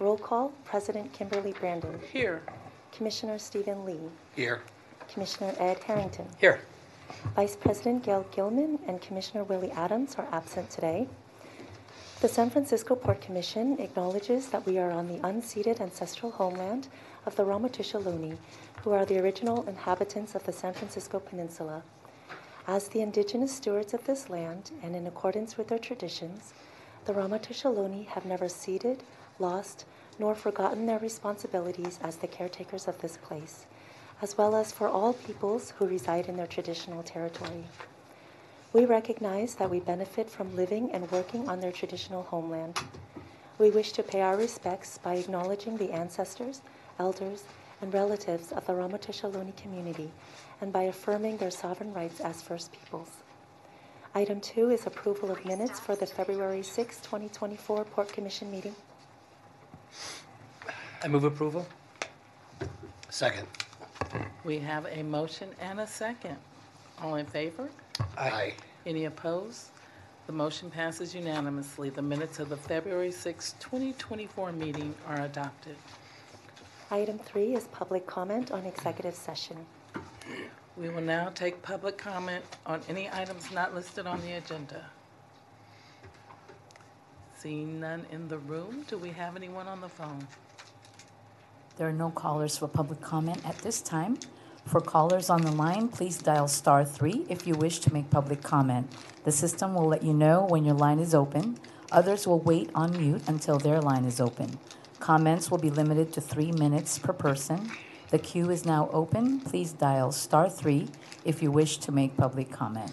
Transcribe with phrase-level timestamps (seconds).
[0.00, 2.42] Roll call, President Kimberly Brandon, Here.
[2.90, 4.62] Commissioner Stephen Lee, Here.
[5.12, 6.60] Commissioner Ed Harrington, Here.
[7.36, 11.06] Vice President Gail Gilman, and Commissioner Willie Adams are absent today.
[12.22, 16.88] The San Francisco Port Commission acknowledges that we are on the unceded ancestral homeland
[17.26, 18.38] of the Ramaytush Ohlone,
[18.82, 21.82] who are the original inhabitants of the San Francisco Peninsula.
[22.66, 26.54] As the indigenous stewards of this land, and in accordance with their traditions,
[27.04, 29.02] the Ramaytush Ohlone have never ceded,
[29.40, 29.84] lost,
[30.18, 33.66] nor forgotten their responsibilities as the caretakers of this place,
[34.20, 37.64] as well as for all peoples who reside in their traditional territory.
[38.72, 42.78] We recognize that we benefit from living and working on their traditional homeland.
[43.58, 46.62] We wish to pay our respects by acknowledging the ancestors,
[46.98, 47.44] elders,
[47.80, 50.10] and relatives of the Ohlone community
[50.60, 53.10] and by affirming their sovereign rights as First Peoples.
[54.14, 58.74] Item two is approval of minutes for the February 6, 2024 Port Commission meeting.
[61.02, 61.66] I move approval.
[63.08, 63.46] Second.
[64.44, 66.36] We have a motion and a second.
[67.02, 67.70] All in favor?
[68.18, 68.54] Aye.
[68.84, 69.68] Any opposed?
[70.26, 71.90] The motion passes unanimously.
[71.90, 75.76] The minutes of the February 6, 2024 meeting are adopted.
[76.90, 79.56] Item three is public comment on executive session.
[80.76, 84.84] We will now take public comment on any items not listed on the agenda.
[87.38, 90.26] Seeing none in the room, do we have anyone on the phone?
[91.80, 94.18] There are no callers for public comment at this time.
[94.66, 98.42] For callers on the line, please dial star three if you wish to make public
[98.42, 98.92] comment.
[99.24, 101.56] The system will let you know when your line is open.
[101.90, 104.58] Others will wait on mute until their line is open.
[104.98, 107.70] Comments will be limited to three minutes per person.
[108.10, 109.40] The queue is now open.
[109.40, 110.88] Please dial star three
[111.24, 112.92] if you wish to make public comment.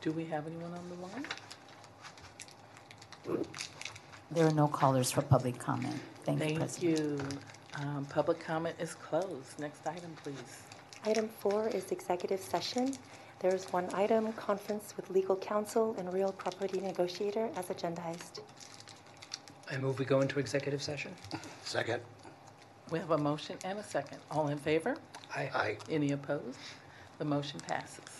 [0.00, 0.94] Do we have anyone on the
[3.34, 3.46] line?
[4.30, 6.00] There are no callers for public comment.
[6.24, 6.98] Thank you, Thank President.
[6.98, 7.18] you.
[7.74, 9.58] Um, Public comment is closed.
[9.58, 10.62] Next item, please.
[11.04, 12.94] Item four is executive session.
[13.40, 18.40] There is one item, conference with legal counsel and real property negotiator as agendized.
[19.70, 21.14] I move we go into executive session.
[21.62, 22.02] Second.
[22.90, 24.18] We have a motion and a second.
[24.30, 24.96] All in favor?
[25.34, 25.50] Aye.
[25.54, 25.76] Aye.
[25.88, 26.58] Any opposed?
[27.18, 28.19] The motion passes.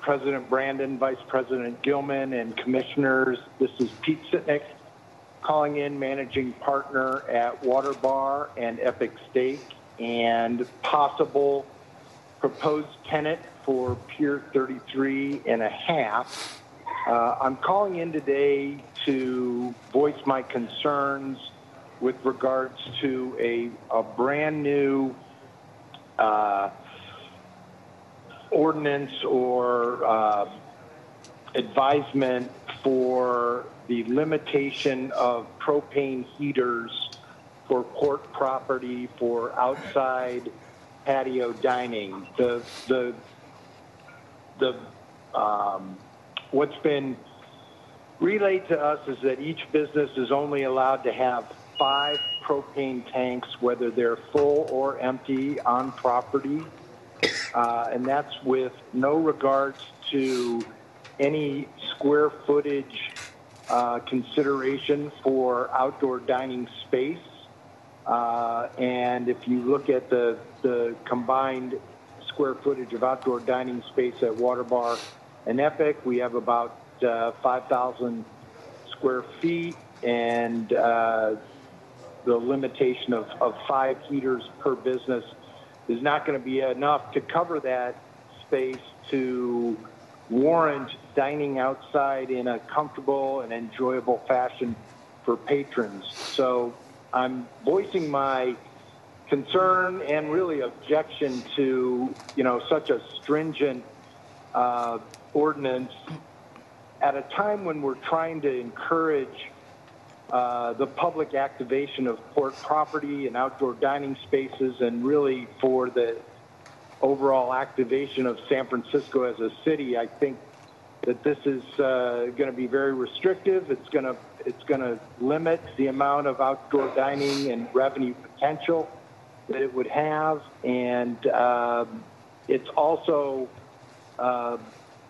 [0.00, 3.38] President Brandon, Vice President Gilman, and Commissioners.
[3.60, 4.62] This is Pete Sittnick
[5.42, 9.60] calling in, managing partner at Water Bar and Epic Steak,
[9.98, 11.66] and possible
[12.42, 16.60] proposed tenant for Pier 33 and a half.
[17.06, 21.38] Uh, I'm calling in today to voice my concerns
[22.00, 25.14] with regards to a, a brand new
[26.18, 26.70] uh,
[28.50, 30.50] ordinance or uh,
[31.54, 32.50] advisement
[32.82, 36.90] for the limitation of propane heaters
[37.68, 40.50] for port property for outside
[41.04, 42.26] patio dining.
[42.38, 43.14] The the
[44.58, 45.98] the um,
[46.50, 47.16] what's been
[48.20, 51.44] relayed to us is that each business is only allowed to have
[51.78, 56.66] five propane tanks, whether they're full or empty, on property
[57.54, 59.78] uh, and that's with no regards
[60.12, 60.66] to
[61.20, 62.96] any square footage
[63.68, 67.18] uh, consideration for outdoor dining space.
[68.06, 71.74] Uh, and if you look at the, the combined
[72.28, 75.00] square footage of outdoor dining space at Water Bar
[75.46, 78.24] and Epic, we have about uh, 5,000
[78.96, 81.36] square feet and uh,
[82.24, 85.24] the limitation of, of five heaters per business
[85.88, 88.02] is not going to be enough to cover that
[88.46, 88.80] space
[89.10, 89.76] to
[90.28, 94.76] warrant dining outside in a comfortable and enjoyable fashion
[95.24, 96.04] for patrons.
[96.36, 96.74] So
[97.12, 98.54] I'm voicing my
[99.28, 103.84] concern and really objection to, you know, such a stringent
[104.54, 104.98] uh,
[105.32, 105.90] ordinance
[107.02, 109.28] at a time when we're trying to encourage
[110.32, 116.22] uh, the public activation of port property and outdoor dining spaces and really for the
[117.02, 120.38] overall activation of San Francisco as a city, I think
[121.06, 123.70] that this is uh, going to be very restrictive.
[123.70, 124.16] It's going to
[124.46, 128.88] it's going to limit the amount of outdoor dining and revenue potential
[129.48, 132.04] that it would have, and um,
[132.48, 133.48] it's also
[134.18, 134.56] uh,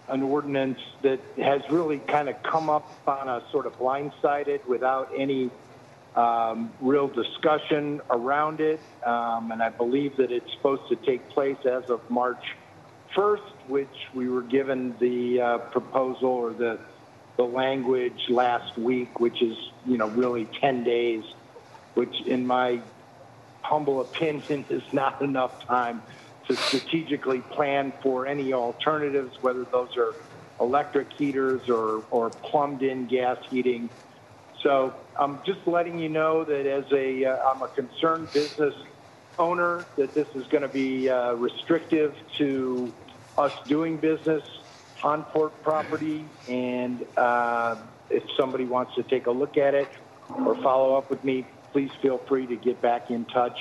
[0.08, 5.10] an ordinance that has really kind of come up on us sort of blindsided without
[5.16, 5.50] any
[6.16, 8.80] um, real discussion around it.
[9.04, 12.44] Um, and I believe that it's supposed to take place as of March
[13.14, 16.78] 1st, which we were given the uh, proposal or the,
[17.36, 21.24] the language last week, which is, you know, really 10 days,
[21.94, 22.80] which in my
[23.62, 26.02] humble opinion is not enough time
[26.48, 30.14] to strategically plan for any alternatives, whether those are
[30.60, 33.88] electric heaters or, or plumbed in gas heating.
[34.62, 38.74] So I'm just letting you know that as a, uh, I'm a concerned business
[39.38, 42.92] owner, that this is going to be uh, restrictive to
[43.38, 44.42] us doing business
[45.02, 46.24] on port property.
[46.48, 47.76] And uh,
[48.10, 49.88] if somebody wants to take a look at it
[50.28, 53.58] or follow up with me, please feel free to get back in touch.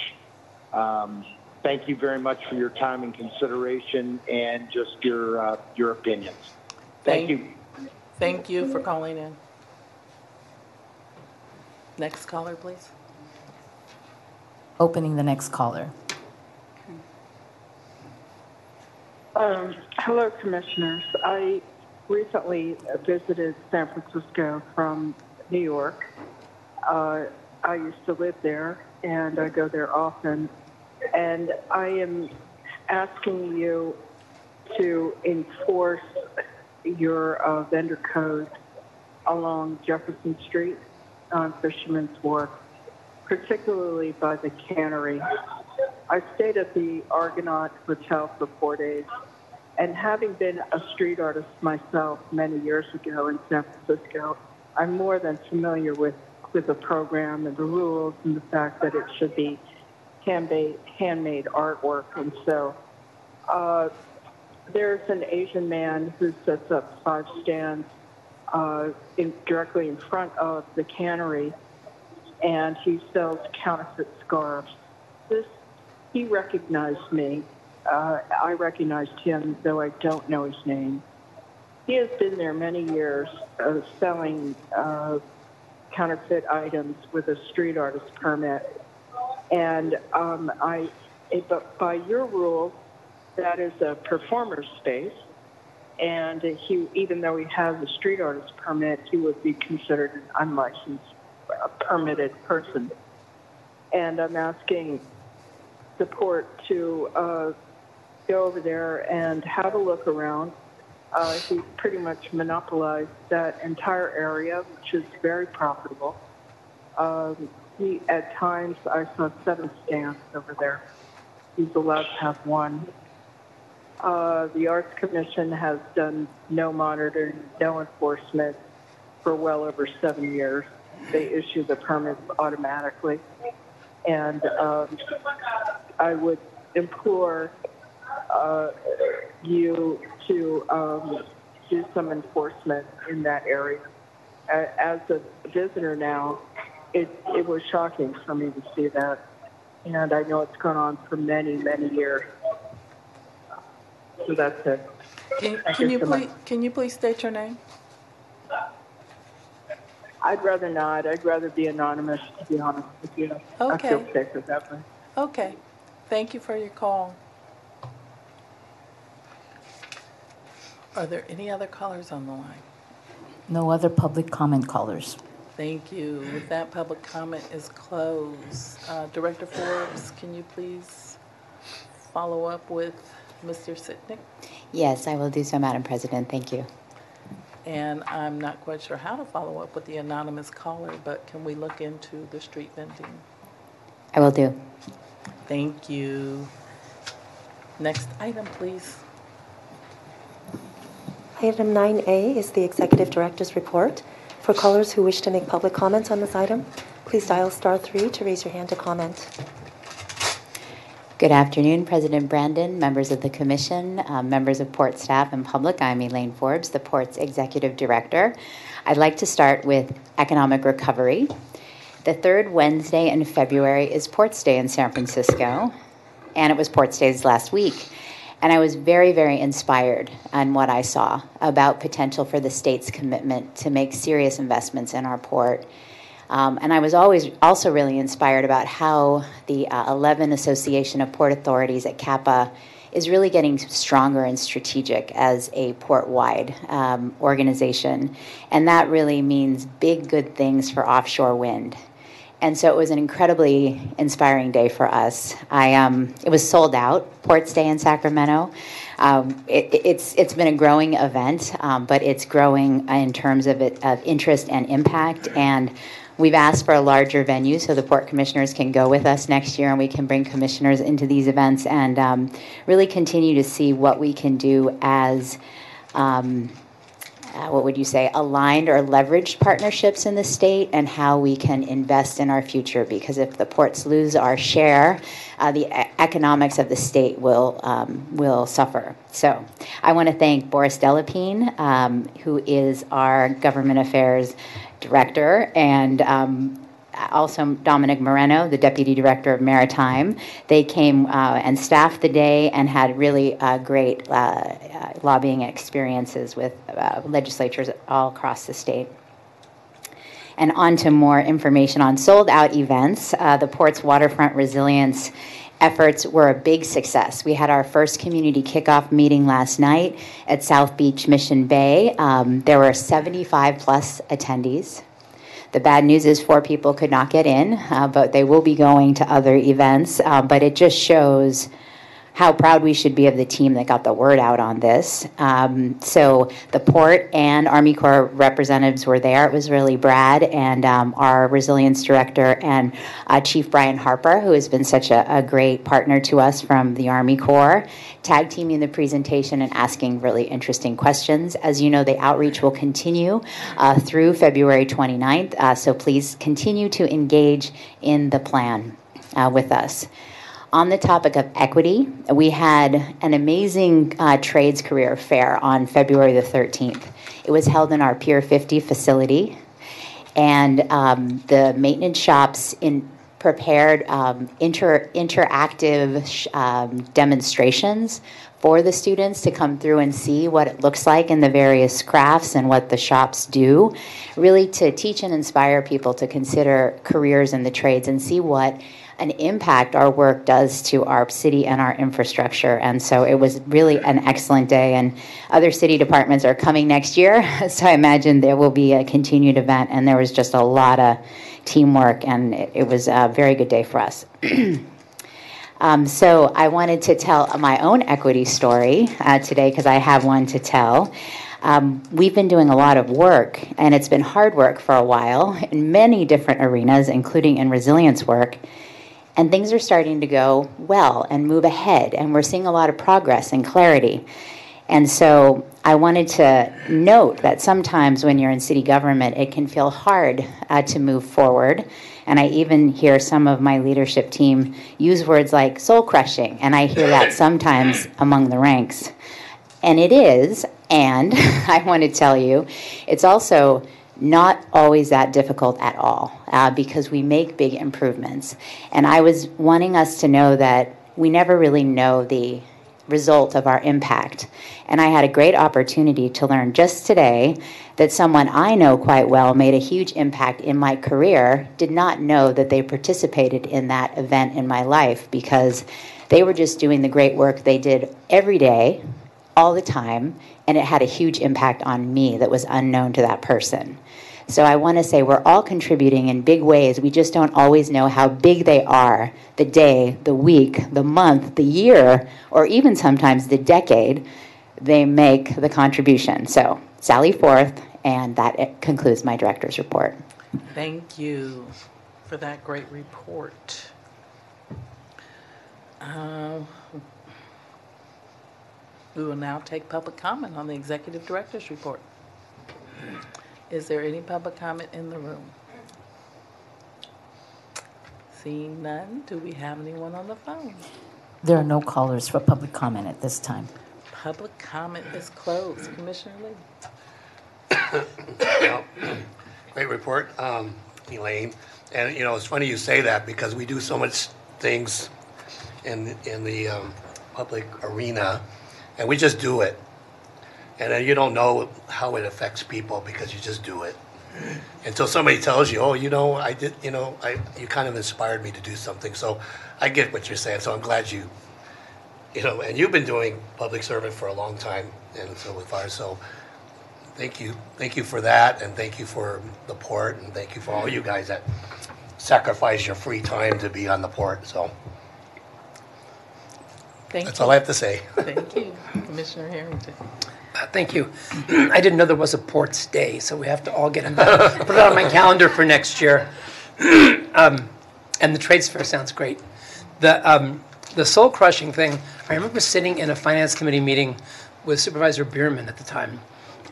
[0.74, 1.26] Um,
[1.64, 6.38] thank you very much for your time and consideration and just your, uh, your opinions.
[7.04, 7.48] Thank you.
[8.20, 9.36] Thank you for calling in.
[11.98, 12.90] Next caller, please.
[14.80, 15.92] Opening the next caller.
[19.34, 21.04] Um, hello, Commissioners.
[21.24, 21.62] I
[22.10, 22.76] recently
[23.06, 25.16] visited San Francisco from
[25.50, 26.06] New York.
[26.86, 27.26] Uh,
[27.64, 30.50] I used to live there, and I go there often.
[31.14, 32.30] And I am
[32.90, 33.96] asking you
[34.78, 36.02] to enforce
[36.84, 38.50] your uh, vendor code
[39.28, 40.78] along Jefferson Street
[41.32, 42.50] on Fisherman's Wharf,
[43.24, 45.22] particularly by the cannery.
[46.12, 49.06] I stayed at the Argonaut Hotel for four days,
[49.78, 54.38] and having been a street artist myself many years ago in San Francisco,
[54.76, 56.16] I'm more than familiar with,
[56.52, 59.58] with the program and the rules and the fact that it should be
[60.26, 62.04] handmade, handmade artwork.
[62.18, 62.76] And so
[63.48, 63.88] uh,
[64.74, 67.88] there's an Asian man who sets up five stands
[68.54, 71.54] uh, in, directly in front of the cannery,
[72.44, 74.72] and he sells counterfeit scarves.
[75.30, 75.46] This
[76.14, 77.44] he recognized me.
[77.92, 81.02] Uh, I recognized him, though I don't know his name.
[81.88, 83.28] He has been there many years,
[83.64, 85.18] uh, selling uh,
[85.96, 88.62] counterfeit items with a street artist permit.
[89.52, 90.88] And um, I,
[91.32, 92.74] it, but by your rule,
[93.38, 95.14] that is a performer's space.
[96.00, 100.24] And he, even though he has a street artist permit, he would be considered an
[100.40, 101.04] unlicensed,
[101.64, 102.92] uh, permitted person.
[103.94, 105.02] And I'm asking
[106.02, 107.54] support to uh,
[108.28, 110.52] go over there and have a look around.
[111.14, 116.16] Uh, he pretty much monopolized that entire area, which is very profitable.
[116.98, 120.82] Um, he, at times, I saw seven stands over there.
[121.56, 122.88] He's allowed to have one.
[124.00, 128.56] Uh, the Arts Commission has done no monitoring, no enforcement
[129.22, 130.66] for well over seven years.
[131.12, 133.20] They issue the permits automatically.
[134.08, 134.98] And um,
[136.02, 136.40] I would
[136.74, 137.52] implore
[138.34, 138.72] uh,
[139.44, 141.24] you to um,
[141.70, 143.80] do some enforcement in that area.
[144.52, 145.22] As a
[145.54, 146.40] visitor now,
[146.94, 149.20] it, it was shocking for me to see that.
[149.86, 152.24] And I know it's gone on for many, many years.
[154.28, 154.90] So that's it.
[155.40, 156.20] Can, can you so much.
[156.22, 157.58] please, can you please state your name?
[160.24, 161.08] I'd rather not.
[161.08, 163.40] I'd rather be anonymous, to be honest with you.
[163.60, 164.14] I feel Okay.
[164.14, 164.80] safer that way.
[165.18, 165.56] Okay.
[166.12, 167.16] Thank you for your call.
[170.94, 172.64] Are there any other callers on the line?
[173.48, 175.16] No other public comment callers.
[175.56, 176.20] Thank you.
[176.34, 178.78] With that, public comment is closed.
[178.90, 181.18] Uh, Director Forbes, can you please
[182.14, 183.14] follow up with
[183.46, 183.74] Mr.
[183.74, 184.20] Sittnick?
[184.74, 186.28] Yes, I will do so, Madam President.
[186.28, 186.66] Thank you.
[187.66, 191.46] And I'm not quite sure how to follow up with the anonymous caller, but can
[191.46, 193.18] we look into the street vending?
[194.14, 194.54] I will do.
[195.52, 196.48] Thank you.
[197.78, 198.96] Next item, please.
[201.42, 204.02] Item 9A is the Executive Director's Report.
[204.40, 206.66] For callers who wish to make public comments on this item,
[207.12, 209.28] Please dial star three to raise your hand to comment.
[211.18, 215.82] Good afternoon, President Brandon, members of the Commission, uh, members of Port staff and public.
[215.82, 218.34] I'm Elaine Forbes, the Port's Executive Director.
[218.86, 221.28] I'd like to start with economic recovery.
[222.04, 225.72] The third Wednesday in February is Ports Day in San Francisco,
[226.36, 227.76] and it was Ports Days last week.
[228.42, 232.90] And I was very, very inspired on what I saw about potential for the state's
[232.90, 235.64] commitment to make serious investments in our port.
[236.32, 241.12] Um, and I was always also really inspired about how the uh, 11 Association of
[241.12, 242.52] Port Authorities at CAPA
[242.92, 248.16] is really getting stronger and strategic as a port wide um, organization.
[248.50, 251.78] And that really means big, good things for offshore wind.
[252.42, 255.36] And so it was an incredibly inspiring day for us.
[255.52, 258.52] I, um, it was sold out, Ports Day in Sacramento.
[258.98, 263.62] Um, it, it's, it's been a growing event, um, but it's growing in terms of,
[263.62, 265.28] it, of interest and impact.
[265.36, 265.72] And
[266.18, 269.58] We've asked for a larger venue so the port commissioners can go with us next
[269.58, 272.32] year and we can bring commissioners into these events and um,
[272.68, 275.40] really continue to see what we can do as.
[275.96, 276.52] Um,
[277.34, 281.36] uh, what would you say, aligned or leveraged partnerships in the state and how we
[281.36, 282.86] can invest in our future.
[282.86, 285.00] Because if the ports lose our share,
[285.40, 288.96] uh, the e- economics of the state will um, will suffer.
[289.12, 289.44] So,
[289.82, 294.36] I want to thank Boris Delepine, um, who is our government affairs
[294.80, 296.61] director, and um,
[297.12, 300.16] also Dominic Moreno, the deputy director of maritime.
[300.48, 305.42] They came uh, and staffed the day and had really uh, great uh, uh lobbying
[305.42, 308.88] experiences with uh, legislatures all across the state.
[310.38, 313.12] And on to more information on sold out events.
[313.12, 315.12] The port's waterfront resilience
[315.62, 317.24] efforts were a big success.
[317.24, 319.98] We had our first community kickoff meeting last night
[320.28, 321.96] at South Beach Mission Bay.
[321.98, 324.82] Um, there were 75 plus attendees.
[325.52, 328.56] The bad news is four people could not get in, uh, but they will be
[328.56, 330.00] going to other events.
[330.00, 331.50] Uh, but it just shows
[332.14, 335.08] how proud we should be of the team that got the word out on this.
[335.18, 339.26] Um, so the port and Army Corps representatives were there.
[339.26, 342.74] It was really Brad and um, our resilience director and
[343.08, 346.74] uh, Chief Brian Harper, who has been such a, a, great partner to us from
[346.74, 347.66] the Army Corps,
[348.04, 351.36] tag teaming the presentation and asking really interesting questions.
[351.36, 353.22] As you know, the outreach will continue
[353.58, 357.52] uh, through February 29th, uh, so please continue to engage
[357.82, 358.76] in the plan
[359.16, 359.88] uh, with us
[360.54, 366.14] on the topic of equity, we had an amazing uh, trades career fair on February
[366.14, 366.84] the 13th.
[367.24, 369.38] It was held in our Pier 50 facility,
[370.16, 372.90] and um, the maintenance shops in
[373.20, 378.02] prepared um, inter- interactive um, demonstrations
[378.40, 381.84] for the students to come through and see what it looks like in the various
[381.84, 383.72] crafts and what the shops do,
[384.18, 388.60] really to teach and inspire people to consider careers in the trades and see what
[389.02, 392.60] an impact our work does to our city and our infrastructure.
[392.60, 394.76] And so it was really an excellent day.
[394.76, 394.96] And
[395.32, 397.28] other city departments are coming next year.
[397.52, 399.72] So I imagine there will be a continued event.
[399.72, 400.98] And there was just a lot of
[401.44, 404.06] teamwork, and it, it was a very good day for us.
[405.60, 410.06] um, so I wanted to tell my own equity story uh, today because I have
[410.06, 410.94] one to tell.
[411.42, 414.84] Um, we've been doing a lot of work, and it's been hard work for a
[414.84, 418.38] while in many different arenas, including in resilience work
[419.18, 422.70] and things are starting to go well and move ahead, and we're seeing a lot
[422.70, 424.06] of progress and clarity.
[424.70, 429.46] And so I wanted to note that sometimes when you're in city government, it can
[429.46, 431.70] feel hard uh, to move forward.
[432.06, 436.56] And I even hear some of my leadership team use words like soul crushing, and
[436.56, 438.92] I hear that sometimes among the ranks.
[439.62, 442.48] And it is, and I want to tell you,
[442.88, 443.68] it's also
[444.02, 448.36] not always that difficult at all uh, because we make big improvements.
[448.72, 452.42] And I was wanting us to know that we never really know the
[452.88, 454.28] result of our impact.
[454.68, 457.38] And I had a great opportunity to learn just today
[457.78, 462.02] that someone I know quite well made a huge impact in my career, did not
[462.02, 465.64] know that they participated in that event in my life because
[466.10, 468.84] they were just doing the great work they did every day,
[469.38, 470.16] all the time,
[470.48, 473.78] and it had a huge impact on me that was unknown to that person.
[474.32, 476.80] So I want to say we're all contributing in big ways.
[476.80, 481.36] We just don't always know how big they are the day, the week, the month,
[481.36, 484.08] the year, or even sometimes the decade
[484.62, 486.28] they make the contribution.
[486.28, 489.98] So, Sally Forth, and that concludes my director's report.
[490.54, 491.46] Thank you
[492.06, 493.70] for that great report.
[495.82, 496.40] Uh,
[498.96, 501.82] we will now take public comment on the executive director's report.
[503.52, 505.24] Is there any public comment in the room?
[508.24, 510.56] Seeing none, do we have anyone on the phone?
[511.22, 513.50] There are no callers for public comment at this time.
[513.92, 515.74] Public comment is closed.
[515.76, 517.82] Commissioner Lee?
[518.42, 518.64] Well,
[519.54, 520.56] Great report, um,
[520.90, 521.34] Elaine.
[521.74, 524.08] And, you know, it's funny you say that because we do so much
[524.40, 524.90] things
[525.66, 526.74] in, in the um,
[527.14, 528.22] public arena,
[528.78, 529.60] and we just do it.
[530.62, 533.76] And then you don't know how it affects people because you just do it.
[534.64, 537.76] Until somebody tells you, oh, you know, I did, you know, I, you kind of
[537.76, 538.94] inspired me to do something.
[538.94, 539.20] So
[539.60, 541.10] I get what you're saying, so I'm glad you,
[542.14, 544.68] you know, and you've been doing public service for a long time,
[545.00, 545.98] and so with ours, so
[546.96, 550.42] thank you, thank you for that, and thank you for the port, and thank you
[550.42, 551.24] for all you guys that
[551.98, 554.52] sacrifice your free time to be on the port, so
[556.90, 557.26] Thank that's you.
[557.26, 557.82] all I have to say.
[557.96, 558.54] Thank you,
[558.86, 559.74] Commissioner Harrington.
[560.42, 560.92] Uh, Thank you.
[561.30, 564.40] I didn't know there was a Ports Day, so we have to all get involved.
[564.48, 566.10] Put it on my calendar for next year.
[567.14, 567.50] Um,
[568.00, 569.20] And the trades fair sounds great.
[569.82, 570.42] The, um,
[570.76, 571.78] the soul crushing thing,
[572.10, 573.96] I remember sitting in a finance committee meeting
[574.46, 576.00] with Supervisor Bierman at the time.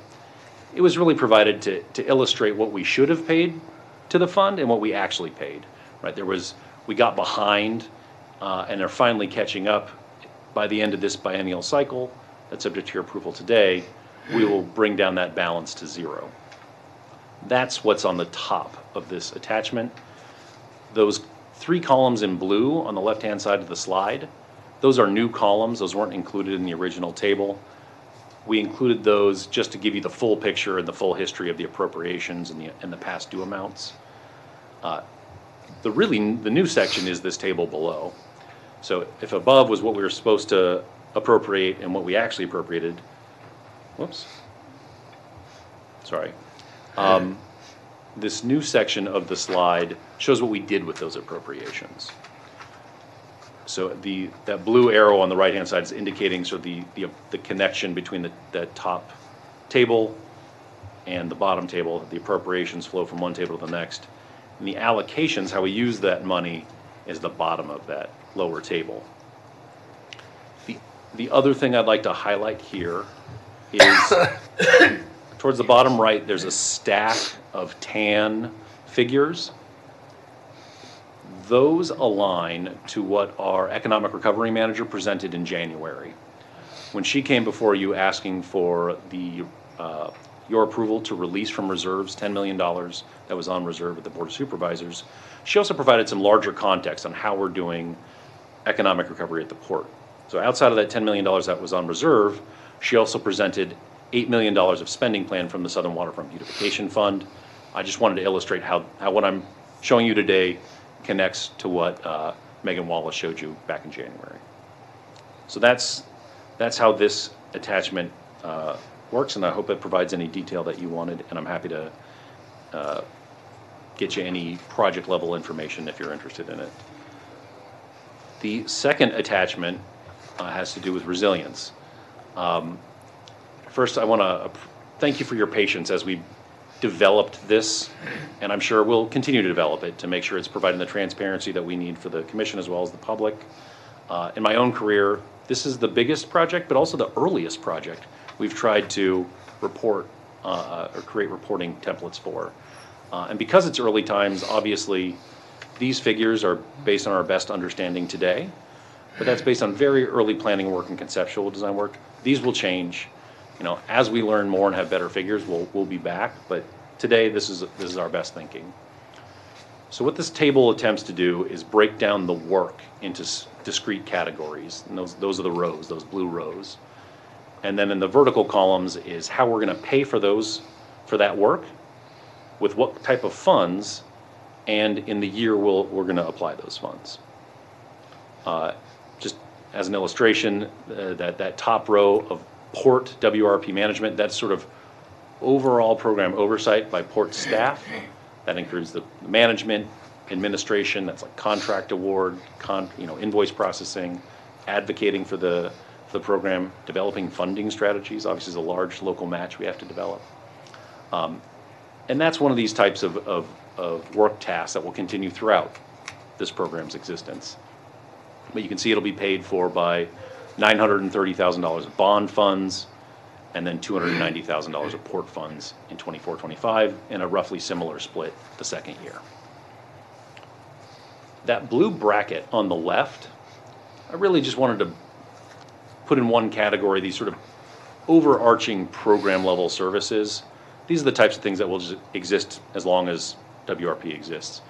[0.74, 3.60] It was really provided to, to illustrate what we should have paid
[4.08, 5.66] to the fund and what we actually paid,
[6.00, 6.16] right?
[6.16, 6.54] There was,
[6.86, 7.88] we got behind,
[8.40, 9.90] uh, and are finally catching up.
[10.54, 12.12] By the end of this biennial cycle,
[12.50, 13.84] that's subject to your approval today,
[14.34, 16.30] we will bring down that balance to zero.
[17.48, 19.92] That's what's on the top of this attachment.
[20.94, 21.22] Those
[21.54, 24.28] three columns in blue on the left-hand side of the slide
[24.82, 27.58] Those are new columns, those weren't included in the original table.
[28.46, 31.56] We included those just to give you the full picture and the full history of
[31.56, 33.94] the appropriations and the, and the past due amounts.
[34.82, 35.02] Uh,
[35.82, 38.12] The really, the new section is this table below.
[38.82, 43.00] So if above was what we were supposed to appropriate and what we actually appropriated,
[43.96, 44.26] whoops.
[46.04, 46.32] Sorry.
[46.96, 47.38] Um,
[48.16, 52.12] This new section of the slide shows what we did with those appropriations.
[53.64, 57.08] So the, that blue arrow on the right-hand side is indicating sort of the, the,
[57.30, 59.10] the connection between the, that top
[59.70, 60.14] table
[61.06, 64.06] and the bottom table, the appropriations flow from one table to the next.
[64.58, 66.66] And the allocations, how we use that money,
[67.06, 69.02] is the bottom of that lower table.
[70.66, 70.76] The,
[71.14, 73.06] the other thing I'd like to highlight here
[73.72, 74.12] is
[75.42, 77.16] towards the bottom right, there's a stack
[77.52, 78.54] of tan
[78.86, 79.50] figures.
[81.48, 86.14] Those align to what our economic recovery manager presented in January.
[86.92, 89.42] When she came before you asking for the,
[89.80, 90.12] uh,
[90.48, 94.28] your approval to release from reserves $10 million that was on reserve at the Board
[94.28, 95.02] of Supervisors,
[95.42, 97.96] she also provided some larger context on how we're doing
[98.66, 99.86] economic recovery at the port.
[100.28, 102.40] So outside of that $10 million that was on reserve,
[102.78, 103.76] she also presented
[104.12, 107.26] $8 million of spending plan from the Southern Waterfront Beautification Fund.
[107.74, 109.42] I just wanted to illustrate how, how what I'm
[109.80, 110.58] showing you today
[111.04, 114.38] connects to what uh, Megan Wallace showed you back in January.
[115.48, 116.04] So that's,
[116.58, 118.12] that's how this attachment
[118.44, 118.76] uh,
[119.10, 121.92] works, and I hope it provides any detail that you wanted, and I'm happy to
[122.72, 123.00] uh,
[123.96, 126.70] get you any project level information if you're interested in it.
[128.40, 129.80] The second attachment
[130.38, 131.72] uh, has to do with resilience.
[132.36, 132.78] Um,
[133.72, 134.50] First, I want to
[134.98, 136.20] thank you for your patience as we
[136.82, 137.88] developed this,
[138.42, 141.52] and I'm sure we'll continue to develop it to make sure it's providing the transparency
[141.52, 143.34] that we need for the commission as well as the public.
[144.10, 148.02] Uh, In my own career, this is the biggest project, but also the earliest project
[148.36, 149.24] we've tried to
[149.62, 150.06] report
[150.44, 152.52] uh, or create reporting templates for.
[153.10, 155.16] Uh, And because it's early times, obviously,
[155.78, 158.50] these figures are based on our best understanding today,
[159.16, 161.96] but that's based on very early planning work and conceptual design work.
[162.22, 163.08] These will change.
[163.58, 166.64] You know, as we learn more and have better figures, we'll, we'll be back, but
[166.98, 168.72] today, this is, this is our best thinking.
[169.90, 173.24] So what this table attempts to do is break down the work into
[173.62, 176.78] discrete categories, and those, those are the rows, those blue rows.
[177.62, 180.62] And then in the vertical columns is how we're gonna pay for those,
[181.06, 181.64] for that work,
[182.58, 184.02] with what type of funds,
[184.66, 187.18] and in the year we'll, we're gonna apply those funds.
[188.46, 188.72] Uh,
[189.20, 189.36] Just
[189.74, 192.42] as an illustration, uh, that, that top row of
[192.72, 194.66] port WRP management, that's sort of
[195.40, 197.84] overall program oversight by port staff.
[198.46, 199.86] That includes the management,
[200.30, 204.20] administration, that's like contract award, con, you know, invoice processing,
[204.68, 205.72] advocating for the,
[206.12, 210.22] the program, developing funding strategies, obviously there's a large local match we have to develop.
[211.12, 211.42] Um,
[212.08, 213.46] And that's one of these types of, of,
[213.76, 215.76] of work tasks that will continue throughout
[216.38, 217.56] this program's existence.
[218.52, 220.08] But you can see it'll be paid for by
[220.58, 222.86] nine hundred and thirty thousand dollars of bond funds,
[223.54, 227.26] and then two hundred and ninety thousand dollars of port funds in 24-25, and a
[227.26, 229.20] roughly similar split the second year.
[231.46, 233.28] That blue bracket on the left,
[234.10, 234.92] I really just wanted to
[236.06, 237.36] put in one category these sort of
[238.08, 240.42] overarching program level services.
[240.86, 244.62] These are the types of things that will just exist as long as WRP exists.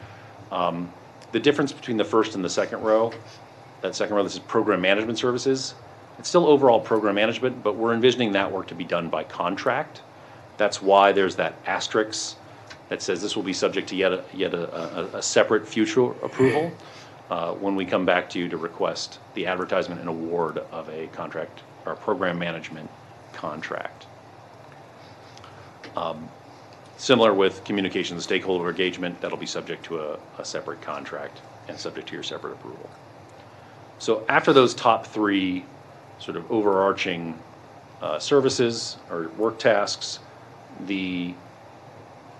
[0.50, 0.92] Um,
[1.32, 3.12] The difference between the first and the second row,
[3.82, 5.74] that second row, this is program management services.
[6.18, 10.02] It's still overall program management, but we're envisioning that work to be done by contract.
[10.56, 12.36] That's why there's that asterisk
[12.88, 16.10] that says this will be subject to yet a, yet a, a, a separate future
[16.22, 16.72] approval
[17.30, 21.06] uh, when we come back to you to request the advertisement and award of a
[21.08, 22.88] contract or program management
[23.32, 24.06] contract.
[25.96, 26.28] Um,
[27.02, 31.76] Similar with communication, the stakeholder engagement, that'll be subject to a, a separate contract and
[31.76, 32.88] subject to your separate approval.
[34.02, 35.64] So after those top three
[36.18, 37.38] sort of overarching
[38.00, 40.18] uh, services or work tasks,
[40.86, 41.32] the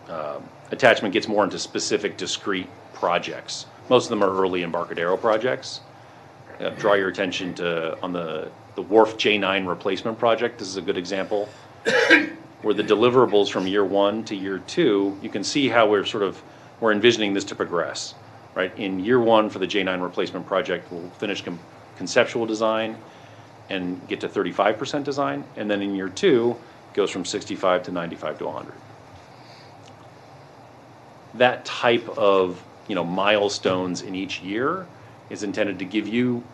[0.08, 3.66] um, attachment gets more into specific discrete projects.
[3.88, 5.82] Most of them are early Embarcadero projects.
[6.58, 10.82] Uh, Draw your attention to, on the, the Wharf J9 replacement project, this is a
[10.82, 11.48] good example.
[12.62, 16.24] Where the deliverables from year one to year two, you can see how we're sort
[16.24, 16.42] of,
[16.80, 18.14] we're envisioning this to progress,
[18.54, 18.76] right?
[18.78, 21.60] In year one for the J9 replacement project, we'll finish con-
[21.96, 22.96] conceptual design
[23.70, 26.56] and get to thirty-five percent design, and then in year two,
[26.92, 28.82] goes from sixty-five to ninety-five to hundred
[31.34, 34.86] that type of, you know, milestones in each year
[35.30, 36.44] is intended to give you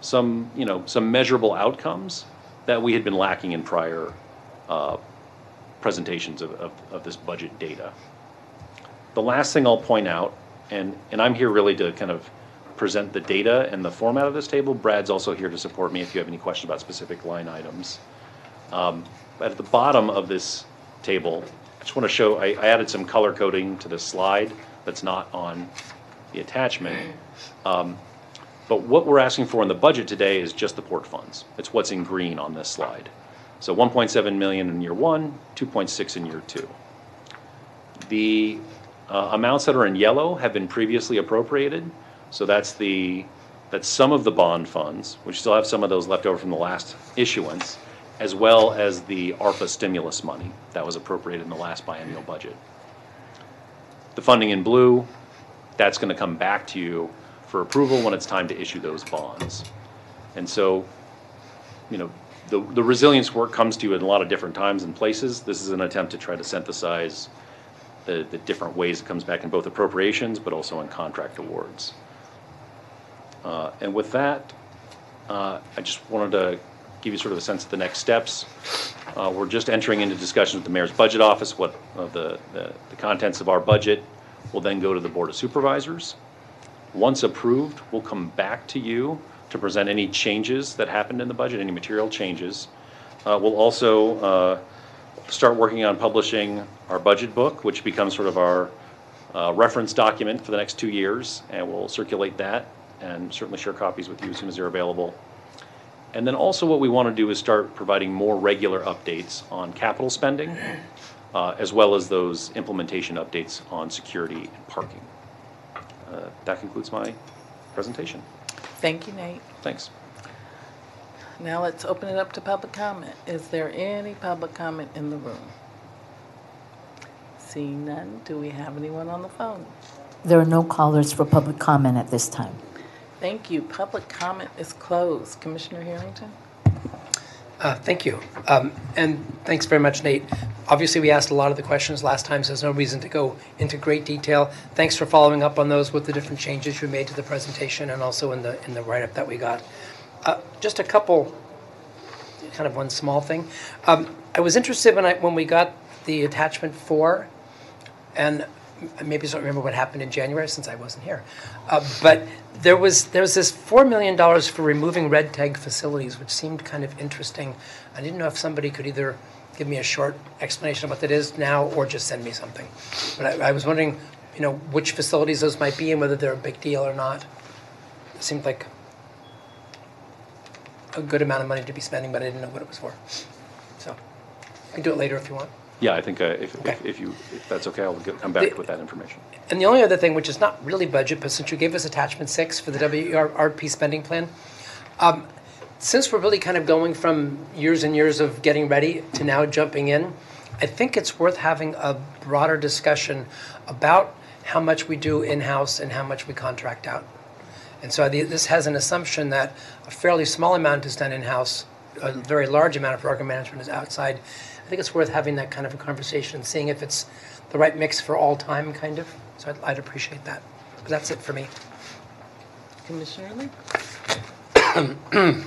[0.00, 2.26] some, you know, some measurable outcomes
[2.66, 4.14] that we had been lacking in prior
[4.68, 4.96] uh,
[5.80, 7.94] presentations of, of, of this budget data.
[9.14, 10.36] The last thing I'll point out,
[10.70, 12.28] and, and I'm here really to kind of
[12.76, 14.74] present the data and the format of this table.
[14.74, 17.98] Brad's also here to support me if you have any questions about specific line items.
[18.72, 19.04] Um,
[19.40, 20.64] at the bottom of this
[21.02, 21.44] table,
[21.80, 24.52] I just want to show, I, I added some color coding to this slide
[24.84, 25.68] that's not on
[26.32, 27.16] the attachment.
[27.66, 27.98] Um,
[28.68, 31.44] But what we're asking for in the budget today is just the port funds.
[31.58, 33.10] It's what's in green on this slide.
[33.60, 36.68] So 1.7 million in year one, 2.6 in year two.
[38.08, 38.58] The
[39.08, 41.88] uh, amounts that are in yellow have been previously appropriated.
[42.30, 43.24] So that's the,
[43.70, 46.50] that's some of the bond funds, which still have some of those left over from
[46.50, 47.78] the last issuance,
[48.20, 52.56] as well as the ARPA stimulus money that was appropriated in the last biennial budget.
[54.14, 55.06] The funding in blue,
[55.76, 57.08] that's going to come back to you
[57.46, 59.64] for approval when it's time to issue those bonds.
[60.36, 60.84] And so,
[61.90, 62.10] you know,
[62.48, 65.40] the, the resilience work comes to you in a lot of different times and places.
[65.40, 67.28] This is an attempt to try to synthesize
[68.08, 71.92] the, the different ways it comes back in both appropriations, but also in contract awards.
[73.44, 74.52] Uh, And with that,
[75.28, 76.58] uh, I just wanted to
[77.02, 78.46] give you sort of a sense of the next steps.
[79.14, 82.72] Uh, We're just entering into discussions with the mayor's budget office, what, of the, the
[82.90, 84.02] the contents of our budget
[84.52, 86.16] will then go to the Board of Supervisors.
[86.94, 89.20] Once approved, we'll come back to you
[89.50, 92.68] to present any changes that happened in the budget, any material changes.
[93.26, 94.58] Uh, We'll also uh,
[95.28, 98.70] start working on publishing our budget book, which becomes sort of our
[99.34, 102.66] uh, reference document for the next two years, and we'll circulate that
[103.00, 105.14] and certainly share copies with you as soon as they're available.
[106.14, 109.72] And then also what we want to do is start providing more regular updates on
[109.74, 110.56] capital spending,
[111.34, 115.00] uh, as well as those implementation updates on security and parking.
[116.10, 117.12] Uh, That concludes my
[117.74, 118.22] presentation.
[118.80, 119.42] Thank you, Nate.
[119.62, 119.90] Thanks.
[121.40, 123.14] Now let's open it up to public comment.
[123.26, 125.38] Is there any public comment in the room?
[127.38, 129.64] Seeing none, do we have anyone on the phone?
[130.24, 132.54] There are no callers for public comment at this time.
[133.20, 133.62] Thank you.
[133.62, 135.40] Public comment is closed.
[135.40, 136.30] Commissioner Harrington?
[137.60, 138.20] Uh, Thank you.
[138.46, 140.24] Um, And thanks very much, Nate.
[140.68, 143.08] Obviously, we asked a lot of the questions last time, so there's no reason to
[143.08, 144.46] go into great detail.
[144.74, 147.90] Thanks for following up on those with the different changes you made to the presentation
[147.90, 149.62] and also in the, in the write-up that we got.
[150.24, 151.34] Uh, Just a couple,
[152.52, 153.48] kind of one small thing.
[153.86, 155.72] Um, I was interested when I, when we got
[156.04, 157.28] the attachment four,
[158.16, 158.46] and
[159.04, 161.22] maybe I don't remember what happened in January since I wasn't here.
[161.68, 162.26] Uh, But
[162.62, 166.84] there was, there was this $4 million for removing red tag facilities, which seemed kind
[166.84, 167.54] of interesting.
[167.94, 169.16] I didn't know if somebody could either
[169.56, 172.66] give me a short explanation of what that is now or just send me something.
[173.16, 173.98] But I, I was wondering,
[174.34, 177.24] you know, which facilities those might be and whether they're a big deal or not.
[178.14, 178.66] It seemed like
[180.98, 182.78] a good amount of money to be spending, but I didn't know what it was
[182.78, 182.92] for.
[183.78, 183.94] So,
[184.70, 185.48] I can do it later if you want.
[185.80, 186.72] Yeah, I think uh, if, Okay.
[186.72, 189.20] if- if you, if that's okay, I'll get- come back The- with that information.
[189.50, 191.84] And the only other thing, which is not really budget, but since you gave us
[191.84, 194.28] attachment six for the WRP spending plan,
[194.98, 195.26] um,
[195.78, 199.46] since we're really kind of going from years and years of getting ready to now
[199.46, 200.12] jumping in,
[200.60, 203.26] I think it's worth having a broader discussion
[203.68, 204.12] about
[204.42, 207.04] how much we do in-house and how much we contract out.
[207.80, 209.52] And so the- this has an assumption that
[209.88, 211.64] a fairly small amount is done in-house,
[212.02, 214.16] a very large amount of program management is outside.
[214.16, 217.06] I think it's worth having that kind of a conversation and seeing if it's
[217.50, 219.06] the right mix for all time, kind of.
[219.38, 220.42] So I'd, I'd appreciate that.
[220.82, 221.46] But that's it for me.
[222.86, 223.48] Commissioner Lee?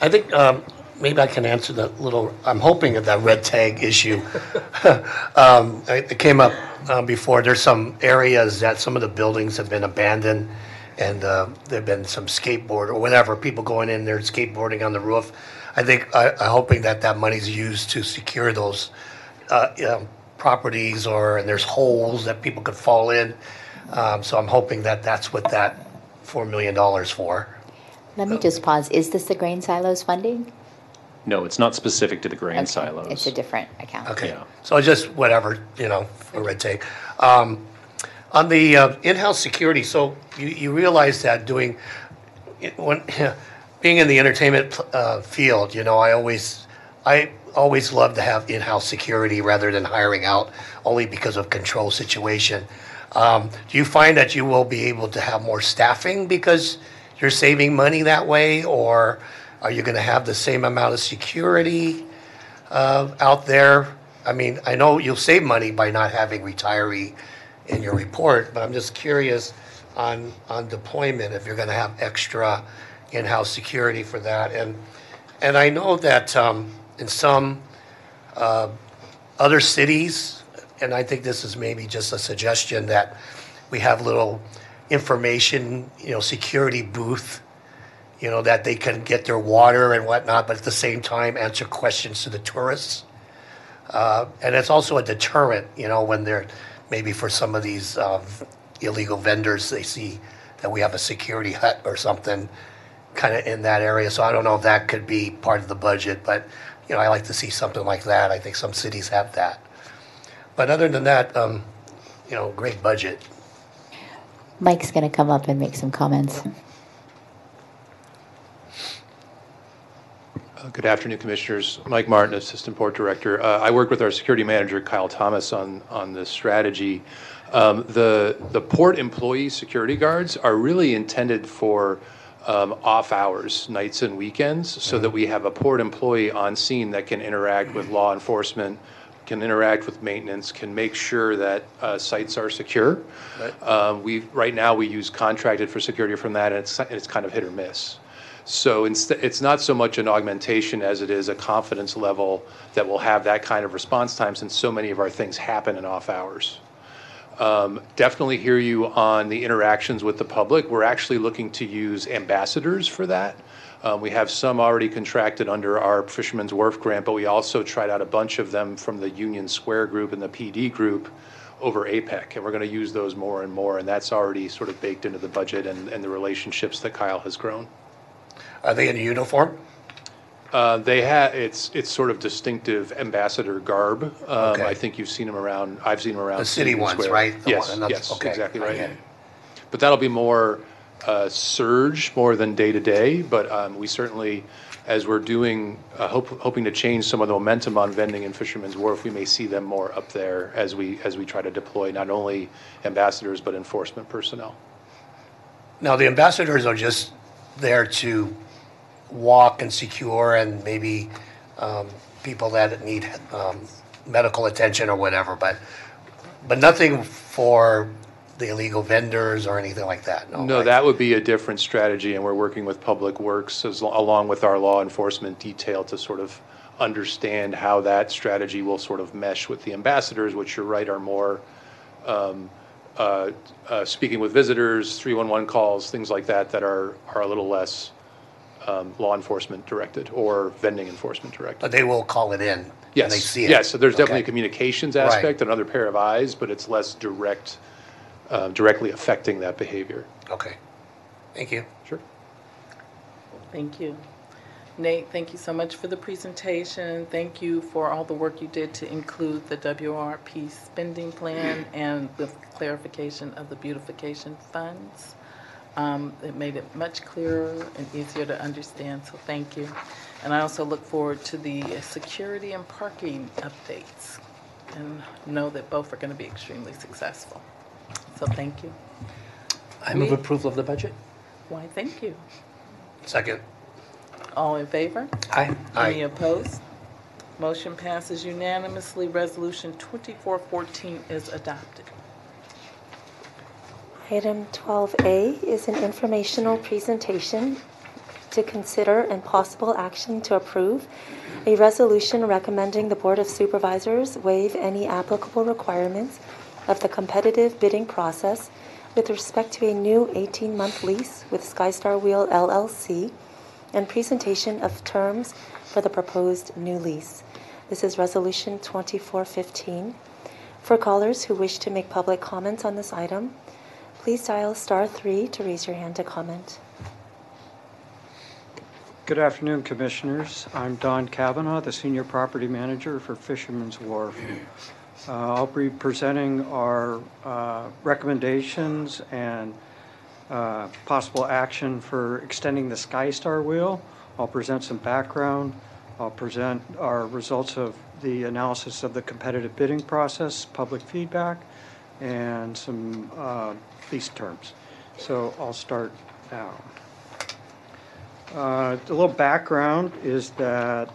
[0.00, 0.62] I think um,
[1.00, 4.22] maybe I can answer that little, I'm hoping that that red tag issue.
[5.34, 6.52] Um, It it came up
[6.88, 10.48] uh, before, there's some areas that some of the buildings have been abandoned,
[10.98, 15.00] and uh, there've been some skateboard or whatever, people going in there skateboarding on the
[15.00, 15.32] roof.
[15.76, 18.90] I think, I- I'm hoping that that money's used to secure those
[19.50, 20.08] uh, you know,
[20.38, 23.34] properties, or, and there's holes that people could fall in.
[23.92, 25.86] Um, So I'm hoping that that's what that
[26.26, 26.74] $4 million
[27.06, 27.48] for.
[28.16, 28.88] Let me just pause.
[28.90, 30.50] Is this the grain silos funding?
[31.26, 33.08] No, it's not specific to the grain Okay, silos.
[33.10, 34.08] It's a different account.
[34.10, 34.44] Okay, Yeah.
[34.62, 36.82] so just whatever, you know, for red tape.
[37.22, 37.58] Um,
[38.36, 41.78] On the uh, in-house security, so you, you realize that doing,
[42.76, 43.02] when,
[43.80, 46.66] being in the entertainment uh, field, you know, I always,
[47.06, 50.50] I always love to have in-house security rather than hiring out,
[50.84, 52.66] only because of control situation.
[53.12, 56.76] Um, Do you find that you will be able to have more staffing because
[57.18, 58.64] you're saving money that way?
[58.64, 59.18] Or
[59.62, 62.04] are you going to have the same amount of security?
[62.70, 63.94] uh, out there?
[64.24, 67.14] I mean, I know you'll save money by not having retiree
[67.68, 69.52] in your report, but I'm just curious
[69.96, 72.64] on, on deployment if you're going to have extra
[73.12, 74.52] in-house security for that.
[74.52, 74.74] And,
[75.40, 77.62] and I know that um, in some
[78.36, 78.68] uh,
[79.38, 80.42] other cities,
[80.80, 83.16] and I think this is maybe just a suggestion, that
[83.70, 84.40] we have little
[84.90, 87.42] information, you know, security booth,
[88.20, 91.36] you know, that they can get their water and whatnot, but at the same time
[91.36, 93.04] answer questions to the tourists.
[93.90, 96.46] Uh, and it's also a deterrent, you know, when they're
[96.90, 98.22] maybe for some of these um,
[98.80, 100.20] illegal vendors, they see
[100.58, 102.48] that we have a security hut or something
[103.14, 104.10] kind of in that area.
[104.10, 106.46] So I don't know if that could be part of the budget, but
[106.88, 108.30] you know, I like to see something like that.
[108.30, 109.60] I think some cities have that.
[110.54, 111.64] But other than that, um,
[112.28, 113.20] you know, great budget.
[114.60, 116.42] Mike's going to come up and make some comments.
[120.72, 121.80] Good afternoon, Commissioners.
[121.86, 123.42] Mike Martin, Assistant Port Director.
[123.42, 127.02] Uh, I work with our security manager, Kyle Thomas, on, on this strategy.
[127.52, 131.98] Um, The, the port employee security guards are really intended for
[132.46, 136.90] um, off hours, nights and weekends, so that we have a port employee on scene
[136.92, 138.78] that can interact with law enforcement,
[139.26, 143.02] can interact with maintenance, can make sure that uh, sites are secure.
[143.62, 147.26] Um, We, right now, we use contracted for security from that, and it's, it's kind
[147.26, 147.98] of hit or miss.
[148.48, 152.44] So it's not so much an augmentation as it is a confidence level
[152.74, 155.76] that will have that kind of response time since so many of our things happen
[155.76, 156.60] in off hours.
[157.40, 160.70] Um, Definitely hear you on the interactions with the public.
[160.70, 163.34] We're actually looking to use ambassadors for that.
[163.82, 167.90] Uh, We have some already contracted under our Fisherman's Wharf grant, but we also tried
[167.90, 171.08] out a bunch of them from the Union Square Group and the PD Group
[171.60, 174.70] over APEC, and we're going to use those more and more, and that's already sort
[174.70, 177.66] of baked into the budget and and the relationships that Kyle has grown.
[178.66, 179.56] Are they in uniform?
[180.52, 184.02] Uh, They have, it's, it's sort of distinctive ambassador garb.
[184.26, 184.64] Um, Okay.
[184.64, 186.40] I think you've seen them around, I've seen them around.
[186.40, 187.12] The city Union ones, Square.
[187.12, 187.44] right?
[187.44, 188.90] The Yes, one- yes, okay, exactly right.
[189.70, 190.60] But that'll be more
[191.06, 194.42] uh, surge, more than day-to-day, but um, we certainly,
[194.86, 198.32] as we're doing, uh, hope- hoping to change some of the momentum on vending in
[198.32, 201.50] Fisherman's Wharf, we may see them more up there as we, as we try to
[201.50, 202.48] deploy not only
[202.84, 204.56] ambassadors, but enforcement personnel.
[205.80, 207.12] Now, the ambassadors are just
[207.58, 208.34] there to
[209.10, 211.08] walk and secure and maybe
[211.58, 211.88] um,
[212.22, 213.60] people that need um,
[214.06, 215.56] medical attention or whatever, but,
[216.48, 217.88] but nothing for
[218.38, 220.44] the illegal vendors or anything like that, no?
[220.44, 220.64] No, right?
[220.64, 224.44] that would be a different strategy, and we're working with Public Works as, along with
[224.44, 226.38] our law enforcement detail to sort of
[226.78, 230.98] understand how that strategy will sort of mesh with the ambassadors, which you're right, are
[230.98, 231.40] more
[232.04, 232.50] um,
[232.98, 233.30] uh,
[233.68, 237.92] uh, speaking with visitors, 311 calls, things like that, that are, are a little less
[238.66, 241.60] um, law enforcement directed or vending enforcement directed.
[241.60, 243.50] But they will call it in and Yes, they see it?
[243.50, 244.26] yes, so there's definitely a Okay.
[244.26, 245.04] communications Right.
[245.04, 247.58] aspect, another pair of eyes, but it's less direct,
[248.30, 250.04] uh, directly affecting that behavior.
[250.30, 250.56] Okay.
[251.34, 251.64] Thank you.
[251.84, 251.98] Sure.
[253.52, 253.96] Thank you.
[254.78, 257.06] Nate, thank you so much for the presentation.
[257.06, 262.10] Thank you for all the work you did to include the WRP spending plan and
[262.18, 265.14] the clarification of the beautification funds.
[265.76, 269.68] Um, It made it much clearer and easier to understand, so thank you.
[270.24, 274.18] And I also look forward to the security and parking updates
[274.74, 277.40] and know that both are going to be extremely successful.
[278.18, 278.72] So thank you.
[279.86, 280.14] I move Me?
[280.16, 280.92] approval of the budget.
[281.50, 282.14] Why, thank you.
[283.04, 283.40] Second.
[284.36, 285.08] All in favor?
[285.32, 285.54] Aye.
[285.76, 286.60] Any opposed?
[287.38, 289.08] Motion passes unanimously.
[289.08, 291.84] Resolution 2414 is adopted.
[294.08, 297.56] Item 12A is an informational presentation
[298.30, 300.86] to consider and possible action to approve
[301.44, 306.20] a resolution recommending the Board of Supervisors waive any applicable requirements
[306.68, 308.48] of the competitive bidding process
[308.94, 313.10] with respect to a new 18-month lease with SkyStar Wheel LLC
[313.72, 315.34] and presentation of terms
[315.64, 317.24] for the proposed new lease.
[317.68, 319.96] This is Resolution 2415.
[320.62, 323.34] For callers who wish to make public comments on this item,
[324.06, 326.60] please dial star three to raise your hand to comment.
[329.04, 330.46] Good afternoon, Commissioners.
[330.54, 334.16] I'm Don Kavanaugh, the Senior Property Manager for Fisherman's Wharf.
[335.08, 339.52] Uh, I'll be presenting our uh, recommendations and
[340.30, 343.82] uh, possible action for extending the SkyStar wheel.
[344.20, 345.52] I'll present some background.
[345.98, 351.38] I'll present our results of the analysis of the competitive bidding process, public feedback,
[352.00, 353.54] and some uh,
[353.92, 354.52] lease terms.
[354.98, 355.92] So I'll start
[356.30, 356.54] now.
[358.34, 360.90] Uh, A little background is that,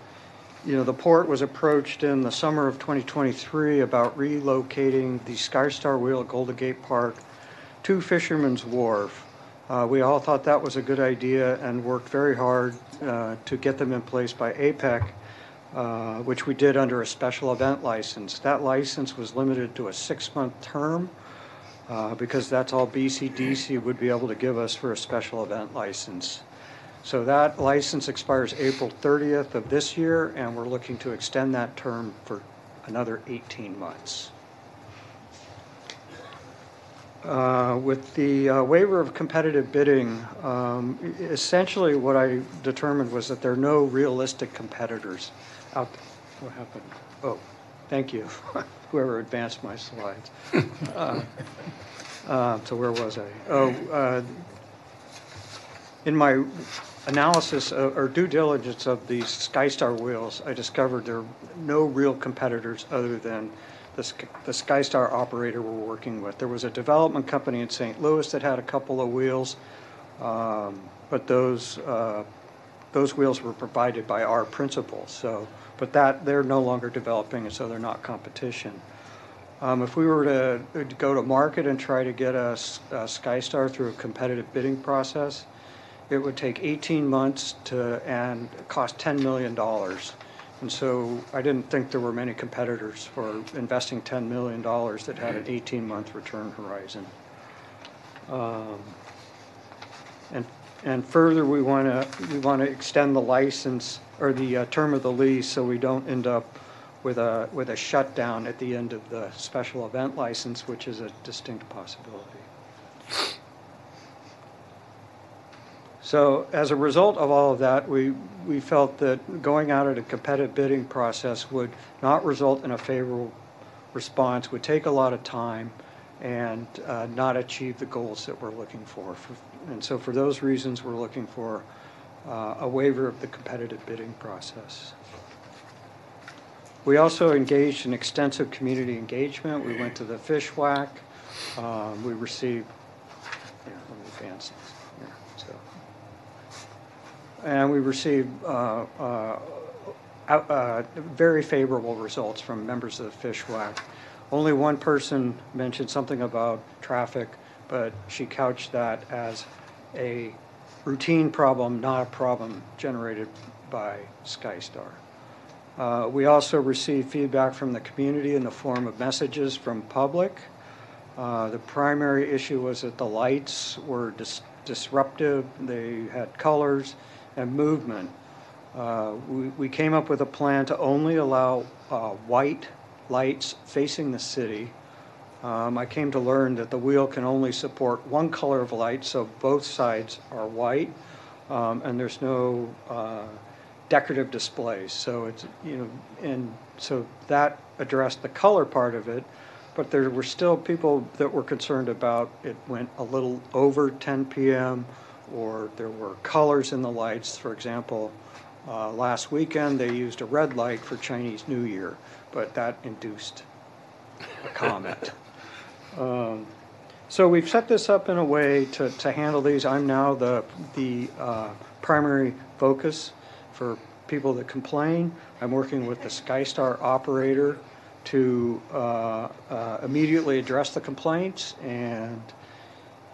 [0.66, 6.00] you know, the port was approached in the summer of 2023 about relocating the SkyStar
[6.00, 7.16] Wheel at Golden Gate Park
[7.84, 9.26] to Fisherman's Wharf.
[9.70, 13.58] Uh, We all thought that was a good idea and worked very hard uh, to
[13.58, 15.08] get them in place by APEC,
[15.74, 18.40] uh, which we did under a special event license.
[18.40, 21.10] That license was limited to a six-month term
[21.92, 25.74] uh, because that's all BCDC would be able to give us for a special event
[25.74, 26.40] license.
[27.04, 31.76] So that license expires April 30th of this year, and we're looking to extend that
[31.76, 32.42] term for
[32.86, 34.32] another 18 months.
[37.26, 43.42] Uh, With the uh, waiver of competitive bidding, um, essentially what I determined was that
[43.42, 45.32] there are no realistic competitors
[45.76, 46.02] out, there.
[46.40, 46.84] what happened?
[47.22, 47.38] Oh,
[47.92, 48.24] thank you,
[48.92, 50.32] whoever advanced my slides.
[50.96, 51.22] Uh,
[52.28, 53.28] uh, So where was I?
[53.50, 54.22] Oh, uh,
[56.06, 56.44] in my
[57.08, 61.26] analysis uh, or due diligence of these SkyStar wheels, I discovered there are
[61.58, 63.52] no real competitors other than
[63.98, 64.14] the
[64.46, 66.38] the SkyStar operator we're working with.
[66.38, 68.02] There was a development company in St.
[68.02, 69.58] Louis that had a couple of wheels,
[70.22, 72.24] um, but those, uh,
[72.94, 75.46] those wheels were provided by our principal, so,
[75.82, 78.72] but that, they're no longer developing, and so they're not competition.
[79.64, 83.90] Um, If we were to go to market and try to get a SkyStar through
[83.90, 85.48] a competitive bidding process,
[86.12, 89.58] it would take 18 months to, and cost $10 million.
[90.62, 95.36] And so I didn't think there were many competitors for investing $10 million that had
[95.36, 97.08] an 18-month return horizon.
[98.30, 98.78] Um,
[100.32, 100.46] And,
[100.84, 104.94] and further, we want to, we want to extend the license, or the uh, term
[104.94, 106.60] of the lease, so we don't end up
[107.04, 111.00] with a, with a shutdown at the end of the special event license, which is
[111.00, 112.28] a distinct possibility.
[116.02, 118.12] So as a result of all of that, we,
[118.46, 121.70] we felt that going out at a competitive bidding process would
[122.02, 123.32] not result in a favorable
[123.94, 125.72] response, would take a lot of time,
[126.20, 129.16] and uh, not achieve the goals that we're looking for.
[129.16, 129.36] For-
[129.70, 131.64] And so for those reasons, we're looking for
[132.28, 134.94] uh, a waiver of the competitive bidding process.
[136.84, 139.66] We also engaged in extensive community engagement.
[139.66, 140.90] We went to the Fish Whack.
[141.58, 142.66] Um, We received,
[143.66, 144.74] here, let me advance this.
[145.38, 145.56] So.
[147.44, 149.40] And we received uh, uh,
[150.28, 153.84] uh, very favorable results from members of the Fish Whack.
[154.32, 157.30] Only one person mentioned something about traffic,
[157.72, 159.46] but she couched that as
[159.96, 160.32] a
[160.84, 163.30] routine problem, not a problem generated
[163.72, 164.92] by Skystar.
[165.78, 170.42] Uh, We also received feedback from the community in the form of messages from public.
[171.18, 176.96] Uh, The primary issue was that the lights were dis- disruptive, they had colors
[177.38, 178.10] and movement.
[178.76, 182.68] Uh, We we came up with a plan to only allow uh, white
[183.10, 184.72] lights facing the city.
[185.44, 189.04] Um, I came to learn that the wheel can only support one color of light,
[189.04, 190.92] so both sides are white,
[191.50, 193.26] um, and there's no uh,
[193.90, 194.94] decorative displays.
[194.94, 195.90] So it's, you know,
[196.22, 199.24] and so that addressed the color part of it,
[199.74, 204.26] but there were still people that were concerned about it went a little over 10
[204.26, 204.86] PM,
[205.34, 207.36] or there were colors in the lights.
[207.36, 208.12] For example,
[208.68, 211.98] uh, last weekend, they used a red light for Chinese New Year,
[212.32, 213.44] but that induced
[214.46, 215.12] a comment.
[215.98, 216.46] Um,
[217.12, 219.66] So we've set this up in a way to, to handle these.
[219.66, 220.46] I'm now the,
[220.76, 221.50] the uh,
[221.82, 223.12] primary focus
[223.52, 223.78] for
[224.08, 225.12] people that complain.
[225.42, 227.58] I'm working with the SkyStar operator
[228.06, 232.22] to uh, uh, immediately address the complaints, and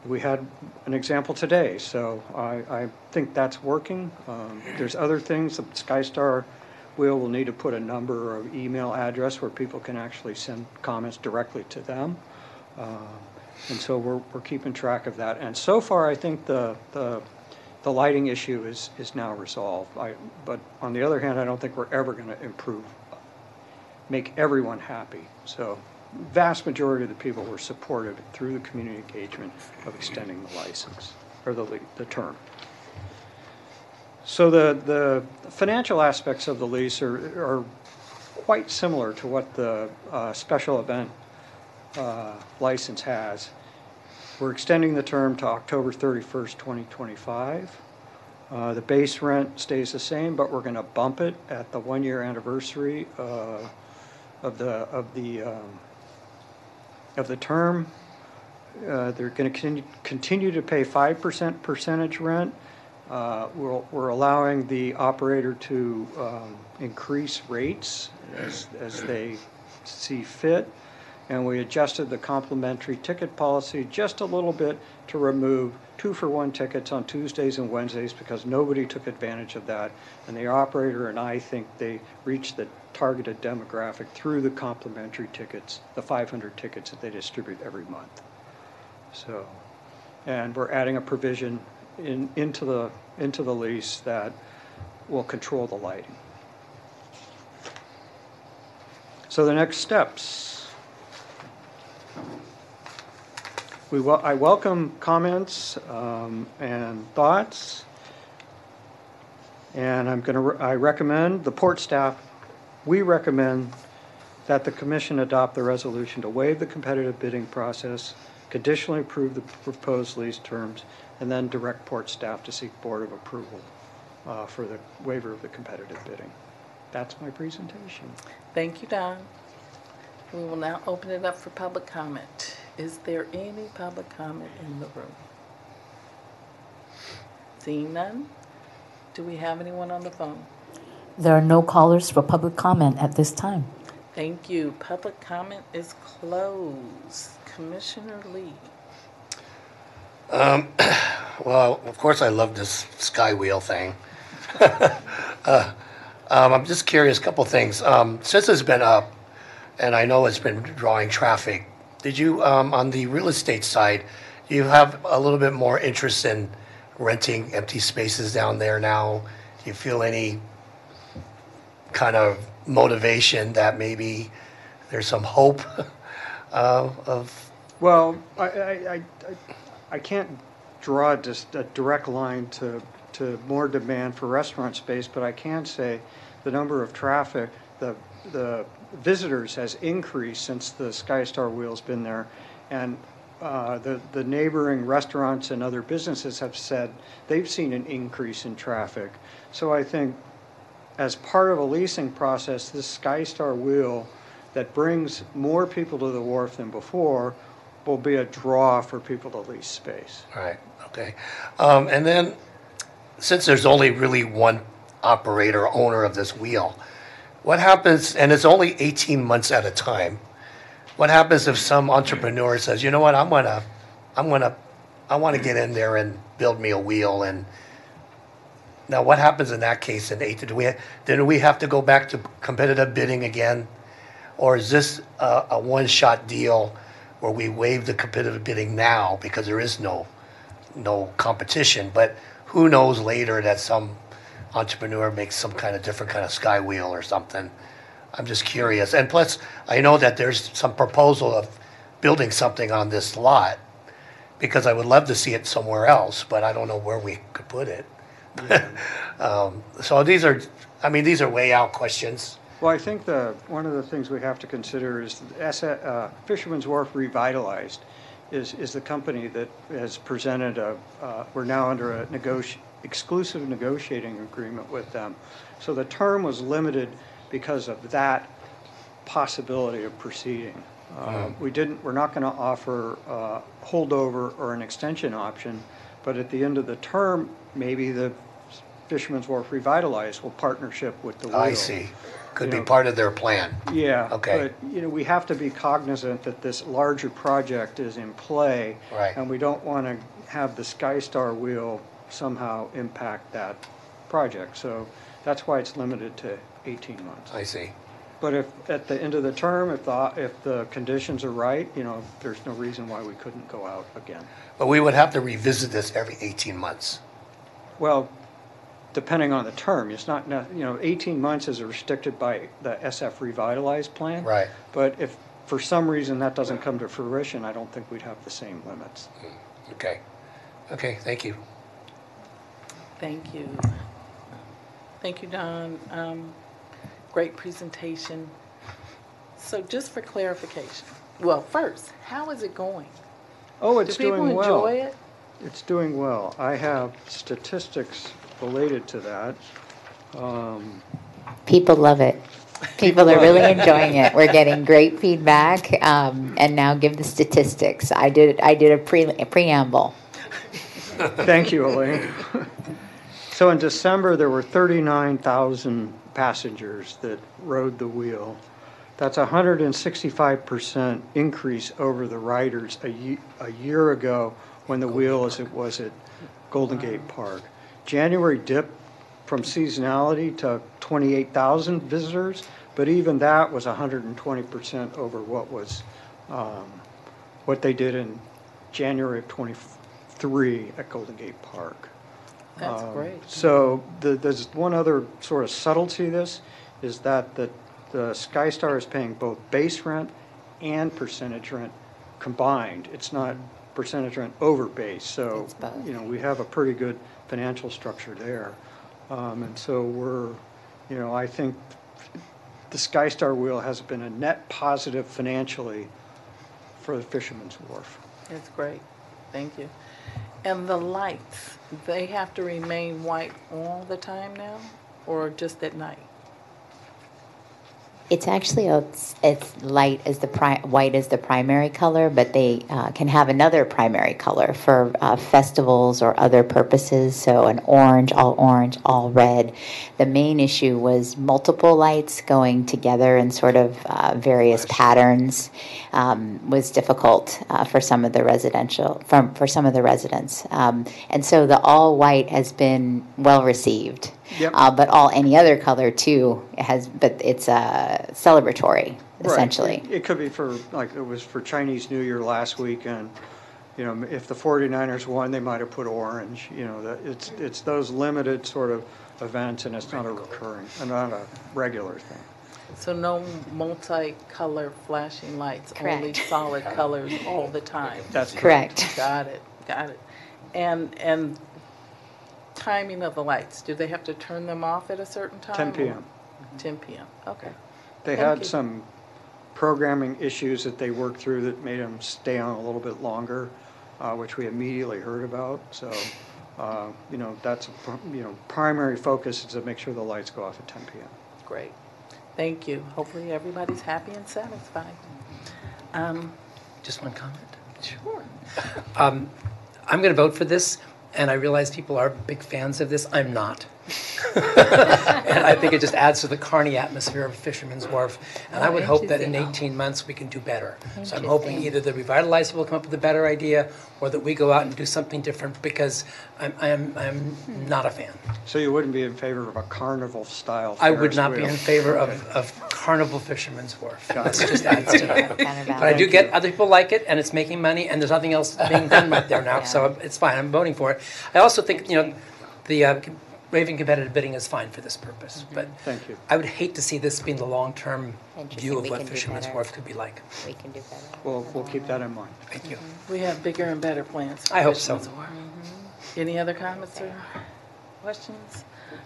[0.06, 0.46] we had
[0.86, 4.12] an example today, so I, I think that's working.
[4.28, 6.46] Um, There's other things, the SkyStar
[6.98, 10.68] wheel will need to put a number or email address where people can actually send
[10.84, 12.16] comments directly to them.
[12.78, 13.08] Um,
[13.70, 15.40] And so we're, we're keeping track of that.
[15.40, 17.22] And so far, I think the, the,
[17.84, 19.98] the lighting issue is, is now resolved.
[19.98, 20.14] I,
[20.46, 22.86] but on the other hand, I don't think we're ever going to improve,
[24.10, 25.28] make everyone happy.
[25.46, 25.78] So
[26.34, 29.52] vast majority of the people were supportive through the community engagement
[29.86, 31.14] of extending the license,
[31.46, 32.38] or the, the term.
[34.24, 37.66] So the, the financial aspects of the lease are, are
[38.46, 41.10] quite similar to what the uh, special event
[41.98, 43.50] uh, license has.
[44.40, 47.82] We're extending the term to October 31st, 2025.
[48.50, 51.80] Uh, The base rent stays the same, but we're going to bump it at the
[51.80, 53.68] one-year anniversary uh,
[54.44, 55.80] of the, of the, um,
[57.18, 57.88] of the term.
[58.88, 62.54] Uh, They're going to continue to pay 5% percentage rent.
[63.10, 69.38] Uh, We're we're allowing the operator to um, increase rates as as they
[69.86, 70.70] see fit.
[71.30, 74.78] And we adjusted the complimentary ticket policy just a little bit
[75.08, 79.92] to remove two-for-one tickets on Tuesdays and Wednesdays because nobody took advantage of that.
[80.28, 85.82] And the operator and I think they reached the targeted demographic through the complimentary tickets,
[85.96, 88.22] the 500 tickets that they distribute every month.
[89.12, 89.46] So,
[90.26, 91.60] and we're adding a provision
[91.98, 94.32] in, into the, into the lease that
[95.10, 96.16] will control the lighting.
[99.30, 100.57] So the next steps.
[103.90, 107.86] We, wel- I welcome comments um, and thoughts.
[109.74, 112.22] And I'm going to, I recommend, the port staff,
[112.86, 113.72] we recommend
[114.48, 118.14] that the commission adopt the resolution to waive the competitive bidding process,
[118.50, 120.84] conditionally approve the proposed lease terms,
[121.22, 123.62] and then direct port staff to seek board of approval
[124.26, 126.32] uh, for the waiver of the competitive bidding.
[126.92, 128.12] That's my presentation.
[128.54, 129.18] Thank you, Don.
[130.34, 132.58] We will now open it up for public comment.
[132.78, 135.12] Is there any public comment in the room?
[137.60, 138.28] Seeing none?
[139.16, 140.46] Do we have anyone on the phone?
[141.18, 143.66] There are no callers for public comment at this time.
[144.14, 144.76] Thank you.
[144.80, 147.32] Public comment is closed.
[147.46, 148.54] Commissioner Lee.
[150.30, 150.68] Um,
[151.44, 153.96] well, of course, I love this sky wheel thing.
[154.62, 155.74] uh,
[156.30, 157.82] um, I'm just curious, a couple things.
[157.82, 159.12] Um, since it's been up,
[159.80, 161.68] and I know it's been drawing traffic,
[162.02, 164.04] did you, um, on the real estate side,
[164.50, 166.50] you have a little bit more interest in
[167.00, 169.22] renting empty spaces down there now?
[169.64, 170.40] Do you feel any
[171.92, 174.32] kind of motivation that maybe
[174.90, 175.62] there's some hope
[176.52, 177.52] uh, of?
[177.80, 179.04] Well, I, I, I, I-
[179.90, 180.30] I can't
[180.82, 182.82] draw just a direct line to,
[183.14, 186.02] to more demand for restaurant space, but I can say
[186.44, 187.50] the number of traffic,
[187.80, 187.96] the,
[188.34, 192.28] the visitors has increased since the SkyStar Wheel's been there.
[192.70, 192.98] And
[193.42, 196.92] uh, the, the neighboring restaurants and other businesses have said
[197.28, 199.12] they've seen an increase in traffic.
[199.52, 200.16] So I think
[200.98, 204.08] as part of a leasing process, this SkyStar wheel
[204.54, 207.36] that brings more people to the wharf than before
[207.86, 210.24] will be a draw for people to lease space.
[210.36, 211.16] Right, okay.
[211.60, 212.34] Um, and then,
[213.20, 214.62] since there's only really one
[215.04, 216.78] operator, owner of this wheel,
[217.48, 220.20] what happens, and it's only 18 months at a time,
[220.98, 223.64] what happens if some entrepreneur says, you know what, I'm gonna,
[224.18, 224.54] I'm gonna,
[225.10, 227.46] I wanna get in there and build me a wheel and,
[228.90, 230.72] now what happens in that case in eight, do we,
[231.06, 233.66] then we have to go back to competitive bidding again?
[234.38, 236.76] Or is this a, a one-shot deal
[237.22, 240.06] where we waive the competitive bidding now because there is no,
[240.76, 241.92] no competition?
[241.94, 242.18] But
[242.48, 243.96] who knows later that some
[244.54, 247.52] entrepreneur makes some kind of different kind of sky wheel or something?
[248.14, 248.94] I'm just curious.
[248.94, 249.38] And plus,
[249.68, 251.60] I know that there's some proposal of
[252.02, 253.60] building something on this lot
[254.40, 257.20] because I would love to see it somewhere else, but I don't know where we
[257.34, 257.86] could put it.
[259.20, 260.42] um, so these are,
[260.84, 262.38] I mean, these are way out questions.
[262.62, 266.10] Well, I think the, one of the things we have to consider is the uh,
[266.26, 267.82] Fisherman's Wharf Revitalized
[268.32, 273.48] is, is the company that has presented a, uh, we're now under a negoti, exclusive
[273.48, 275.16] negotiating agreement with them.
[275.60, 276.90] So the term was limited
[277.30, 278.30] because of that
[279.06, 280.62] possibility of proceeding.
[280.98, 285.62] Uh, We didn't, we're not going to offer uh, holdover or an extension option,
[286.04, 288.12] but at the end of the term, maybe the
[288.88, 291.36] Fisherman's Wharf Revitalized will partnership with the.
[291.36, 291.90] I see.
[292.36, 293.54] Could be know, part of their plan.
[293.74, 294.08] yeah.
[294.12, 294.52] Okay.
[294.62, 298.78] But, you know, we have to be cognizant that this larger project is in play.
[298.92, 299.18] Right.
[299.18, 299.98] And we don't want to
[300.30, 303.56] have the SkyStar wheel somehow impact that
[304.10, 304.58] project.
[304.58, 304.88] So
[305.24, 307.34] that's why it's limited to 18 months.
[307.34, 307.72] I see.
[308.20, 311.70] But if, at the end of the term, if the, if the conditions are right,
[311.76, 314.26] you know, there's no reason why we couldn't go out again.
[314.58, 317.00] But we would have to revisit this every 18 months.
[317.78, 318.10] Well,
[318.94, 323.22] depending on the term, it's not, you know, 18 months is restricted by the SF
[323.22, 324.24] revitalized plan.
[324.24, 324.48] Right.
[324.72, 325.16] But if
[325.46, 328.64] for some reason that doesn't come to fruition, I don't think we'd have the same
[328.66, 329.06] limits.
[329.06, 329.74] Hmm.
[329.74, 330.00] Okay.
[330.72, 331.36] Okay, thank you.
[333.00, 333.50] Thank you.
[335.02, 335.80] Thank you, Don.
[335.92, 336.34] Um,
[337.14, 338.30] Great presentation.
[339.38, 340.88] So just for clarification,
[341.20, 342.88] well, first, how is it going?
[343.62, 344.66] Oh, it's doing Do people well.
[344.68, 344.96] enjoy it?
[345.44, 346.36] It's doing well.
[346.38, 348.12] I have statistics
[348.42, 349.36] related to that.
[350.16, 350.82] Um,
[351.46, 352.22] People love it.
[352.78, 354.14] People are really enjoying it.
[354.14, 355.82] We're getting great feedback.
[355.84, 357.92] Um, and now give the statistics.
[357.92, 358.40] I did.
[358.42, 359.94] I did a, pre, a preamble.
[360.98, 362.10] Thank you, Elaine.
[363.38, 368.36] So in December, there were 39,000 passengers that rode the wheel.
[368.98, 374.34] That's a 165% increase over the riders a a year ago
[374.66, 375.92] when the wheel as it was at
[376.50, 377.44] Golden Gate Park.
[377.86, 378.72] January dip
[379.28, 382.42] from seasonality to 28,000 visitors,
[382.74, 385.84] but even that was 120% over what was,
[386.32, 386.66] um,
[387.46, 388.20] what they did in
[388.72, 391.90] January of '23 at Golden Gate Park.
[392.58, 393.30] That's Um, great.
[393.30, 396.42] So the, there's one other sort of subtlety to this,
[396.82, 397.50] is that the,
[397.92, 400.10] the SkyStar is paying both base rent
[400.62, 401.72] and percentage rent
[402.20, 402.90] combined.
[402.94, 403.36] It's not
[403.76, 405.86] percentage rent over base, so, It's both.
[405.86, 406.98] you know, we have a pretty good
[407.28, 408.54] financial structure there.
[409.10, 410.30] Um, and so we're,
[410.90, 411.56] you know, I think
[412.72, 415.88] the SkyStar wheel has been a net positive financially
[416.82, 418.00] for the Fisherman's Wharf.
[418.30, 418.82] That's great.
[419.32, 419.70] Thank you.
[420.44, 424.60] And the lights, they have to remain white all the time now,
[425.06, 426.07] or just at night?
[428.10, 432.66] It's actually, it's, it's light as the pri- white as the primary color, but they
[432.70, 437.18] uh, can have another primary color for uh, festivals or other purposes.
[437.18, 439.54] So an orange, all orange, all red.
[439.98, 445.50] The main issue was multiple lights going together in sort of uh, various patterns
[445.92, 450.48] um, was difficult uh, for some of the residential, from, for some of the residents.
[450.50, 454.12] Um, and so the all white has been well received.
[454.40, 454.52] Yep.
[454.54, 459.26] Uh, but all any other color too it has, but it's uh, celebratory Right.
[459.32, 459.76] essentially.
[459.86, 463.10] It- It could be for, like, it was for Chinese New Year last weekend.
[463.78, 467.32] You know, if the 49ers won, they might have put orange, you know, that, it's,
[467.40, 468.84] it's those limited sort of
[469.22, 471.22] events and it's not a recurring, uh, not a
[471.56, 472.18] regular thing.
[472.76, 473.24] So no
[473.54, 478.02] multi-color flashing lights, only solid colors all the time?
[478.12, 478.94] That's Correct.
[478.98, 480.00] Got it, got it.
[480.54, 481.40] And, and
[482.58, 485.56] timing of the lights, do they have to turn them off at a certain time?
[485.56, 486.06] 10 PM.
[486.58, 487.52] 10 PM, okay.
[488.04, 488.44] They Thank had you.
[488.44, 488.84] some
[489.54, 493.50] programming issues that they worked through that made them stay on a little bit longer,
[494.00, 495.60] uh, which we immediately heard about.
[495.72, 495.92] So,
[496.58, 500.02] uh, you know, that's, a pr- you know, primary focus is to make sure the
[500.02, 501.08] lights go off at 10 PM.
[501.46, 501.72] Great.
[502.36, 502.82] Thank you.
[502.96, 504.94] Hopefully, everybody's happy and satisfied.
[505.94, 506.32] Um,
[506.84, 507.40] Just one comment.
[507.82, 508.24] Sure.
[508.96, 509.30] Um,
[509.88, 510.80] I'm going to vote for this,
[511.18, 513.08] and I realize people are big fans of this.
[513.12, 513.66] I'm not.
[514.36, 518.18] and I think it just adds to the carny atmosphere of Fisherman's Wharf.
[518.52, 520.78] And I would hope that in 18 months we can do better.
[521.04, 524.20] So I'm hoping either the revitalizer will come up with a better idea, or that
[524.20, 526.04] we go out and do something different because
[526.40, 527.36] I'm I'm I'm
[527.68, 528.12] not a fan.
[528.46, 531.50] So you wouldn't be in favor of a carnival-style I would Ferris not be wheel?
[531.50, 534.08] in favor of, of Carnival Fisherman's Wharf.
[534.14, 534.48] Got This it.
[534.50, 535.38] just adds to that.
[535.68, 538.34] But I do get other people like it, and it's making money, and there's nothing
[538.34, 540.38] else being done right there now, so it's fine.
[540.38, 541.02] I'm voting for it.
[541.34, 542.14] I also think you know,
[542.66, 543.02] the uh,
[543.50, 546.18] com- waiving competitive bidding is fine for this purpose, but Thank you.
[546.30, 548.60] I would hate to see this being the long-term Interesting.
[548.60, 549.54] view of We what can do Fisherman's better.
[549.56, 550.22] Wharf could be like.
[550.46, 551.02] We can do better.
[551.24, 552.32] We'll, we'll keep that in mind.
[552.52, 552.78] Thank you.
[553.10, 554.52] We have bigger and better plans.
[554.52, 554.98] I hope so.
[554.98, 556.18] Fisherman's Wharf.
[556.18, 557.14] Any other comments or
[558.02, 558.64] questions?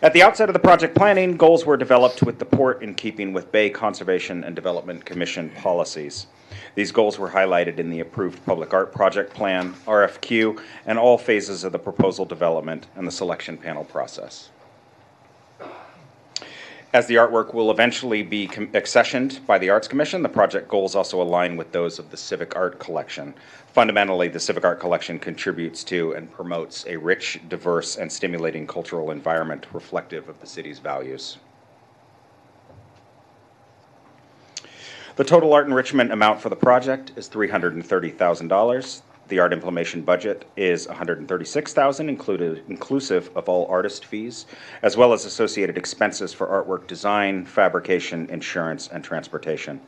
[0.01, 3.33] At the outset of the project planning, goals were developed with the port in keeping
[3.33, 6.27] with Bay Conservation and Development Commission policies.
[6.75, 11.63] These goals were highlighted in the approved public art project plan, RFQ, and all phases
[11.63, 14.49] of the proposal development and the selection panel process.
[16.95, 21.21] As the artwork will eventually be accessioned by the Arts Commission, the project goals also
[21.21, 23.33] align with those of the Civic Art Collection.
[23.73, 29.11] Fundamentally, the Civic Art Collection contributes to and promotes a rich, diverse, and stimulating cultural
[29.11, 31.37] environment reflective of the city's values.
[35.17, 39.01] The total art enrichment amount for the project is $330,000.
[39.27, 44.45] The art implementation budget is $136,000, included, inclusive of all artist fees,
[44.83, 49.81] as well as associated expenses for artwork design, fabrication, insurance, and transportation.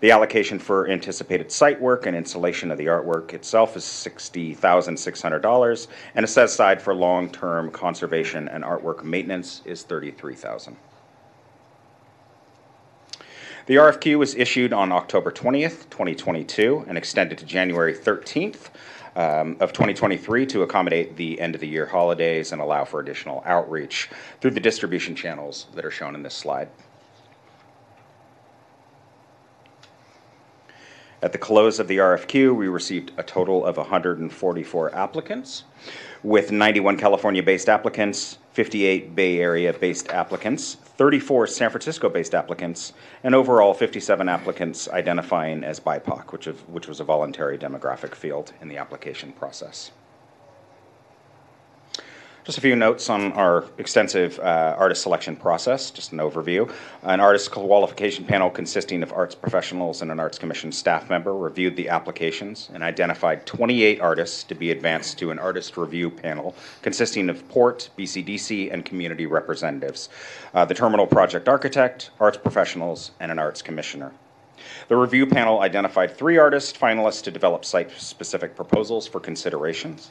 [0.00, 5.86] The allocation for anticipated site work and installation of the artwork itself is $60,600,
[6.16, 10.74] and a set aside for long-term conservation and artwork maintenance is $33,000.
[13.66, 18.68] The RFQ was issued on October 20th, 2022, and extended to January 13th
[19.16, 24.10] um, of 2023 to accommodate the end-of-the-year holidays and allow for additional outreach
[24.42, 26.68] through the distribution channels that are shown in this slide.
[31.22, 35.64] At the close of the RFQ, we received a total of 144 applicants,
[36.22, 42.92] with 91 California-based applicants, 58 Bay Area-based applicants, 34 San Francisco-based applicants,
[43.24, 48.52] and overall 57 applicants identifying as BIPOC, which, of, which was a voluntary demographic field
[48.60, 49.90] in the application process.
[52.44, 56.70] Just a few notes on our extensive uh, artist selection process, just an overview.
[57.02, 61.74] An artist qualification panel consisting of arts professionals and an Arts Commission staff member reviewed
[61.74, 67.30] the applications and identified 28 artists to be advanced to an artist review panel consisting
[67.30, 70.10] of Port, BCDC, and community representatives,
[70.52, 74.12] uh, the terminal project architect, arts professionals, and an arts commissioner.
[74.88, 80.10] The review panel identified three artist finalists to develop site specific proposals for considerations.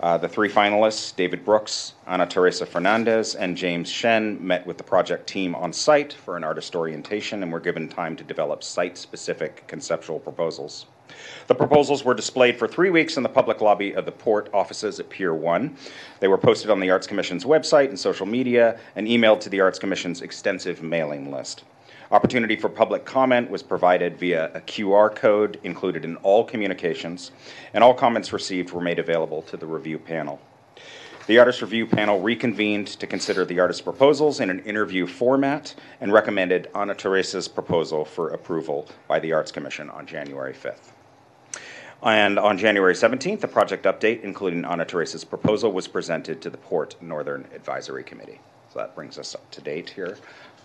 [0.00, 4.82] Uh, the three finalists, David Brooks, Ana Teresa Fernandez, and James Shen, met with the
[4.82, 8.96] project team on site for an artist orientation and were given time to develop site
[8.96, 10.86] specific conceptual proposals.
[11.48, 15.00] The proposals were displayed for three weeks in the public lobby of the port offices
[15.00, 15.76] at Pier 1.
[16.20, 19.60] They were posted on the Arts Commission's website and social media and emailed to the
[19.60, 21.64] Arts Commission's extensive mailing list.
[22.12, 27.30] Opportunity for public comment was provided via a QR code included in all communications,
[27.72, 30.40] and all comments received were made available to the review panel.
[31.28, 36.12] The artist review panel reconvened to consider the artist's proposals in an interview format and
[36.12, 40.90] recommended Ana Teresa's proposal for approval by the Arts Commission on January 5th.
[42.02, 46.58] And on January 17th, a project update, including Ana Teresa's proposal, was presented to the
[46.58, 48.40] Port Northern Advisory Committee.
[48.72, 50.16] So that brings us up to date here.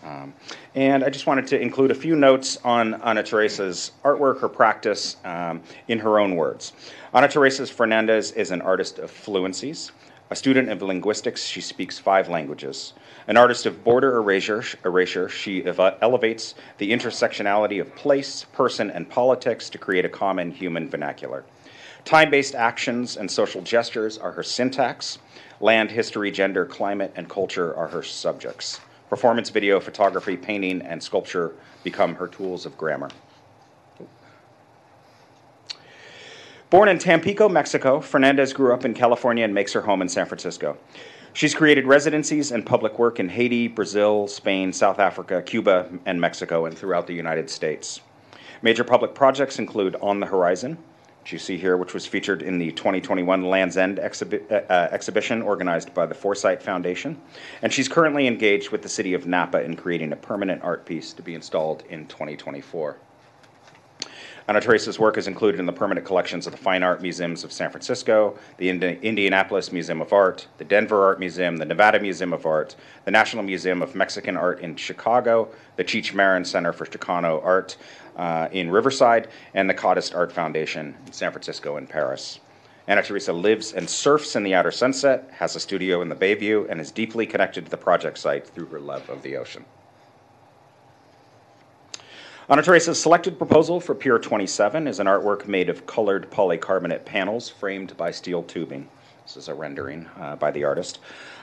[0.06, 0.36] Um,
[0.76, 5.18] and I just wanted to include a few notes on Ana Teresa's artwork, her practice,
[5.26, 6.74] um, in her own words.
[7.14, 9.92] Ana Teresa Fernandez is an artist of fluencies.
[10.30, 12.94] A student of linguistics, she speaks five languages.
[13.28, 19.10] An artist of border erasure, erasure she ev- elevates the intersectionality of place, person, and
[19.10, 21.46] politics to create a common human vernacular.
[22.06, 25.18] Time based actions and social gestures are her syntax.
[25.60, 28.80] Land, history, gender, climate, and culture are her subjects.
[29.10, 31.54] Performance video, photography, painting, and sculpture
[31.84, 33.10] become her tools of grammar.
[36.72, 40.26] Born in Tampico, Mexico, Fernandez grew up in California and makes her home in San
[40.26, 40.78] Francisco.
[41.34, 46.66] She's created residencies and public work in Haiti, Brazil, Spain, South Africa, Cuba, and Mexico,
[46.66, 48.02] and throughout the United States.
[48.62, 50.78] Major public projects include On the Horizon,
[51.26, 54.90] which you see here, which was featured in the 2021 Land's End exhibi- uh, uh,
[54.92, 57.20] exhibition organized by the FOR-SITE Foundation.
[57.64, 61.14] And she's currently engaged with the city of Napa in creating a permanent art piece
[61.14, 62.98] to be installed in 2024.
[64.48, 67.52] Ana Teresa's work is included in the permanent collections of the Fine Art Museums of
[67.52, 72.32] San Francisco, the Indi- Indianapolis Museum of Art, the Denver Art Museum, the Nevada Museum
[72.32, 76.86] of Art, the National Museum of Mexican Art in Chicago, the Cheech Marin Center for
[76.86, 77.76] Chicano Art
[78.18, 82.40] uh, in Riverside, and the Kadist Art Foundation in San Francisco and Paris.
[82.88, 86.70] Ana Teresa lives and surfs in the outer sunset, has a studio in the Bayview,
[86.70, 89.66] and is deeply connected to the project site through her love of the ocean.
[92.48, 97.98] Ana selected proposal for Pier 27 is an artwork made of colored polycarbonate panels framed
[97.98, 98.88] by steel tubing.
[99.24, 101.00] This is a rendering uh, by the artist.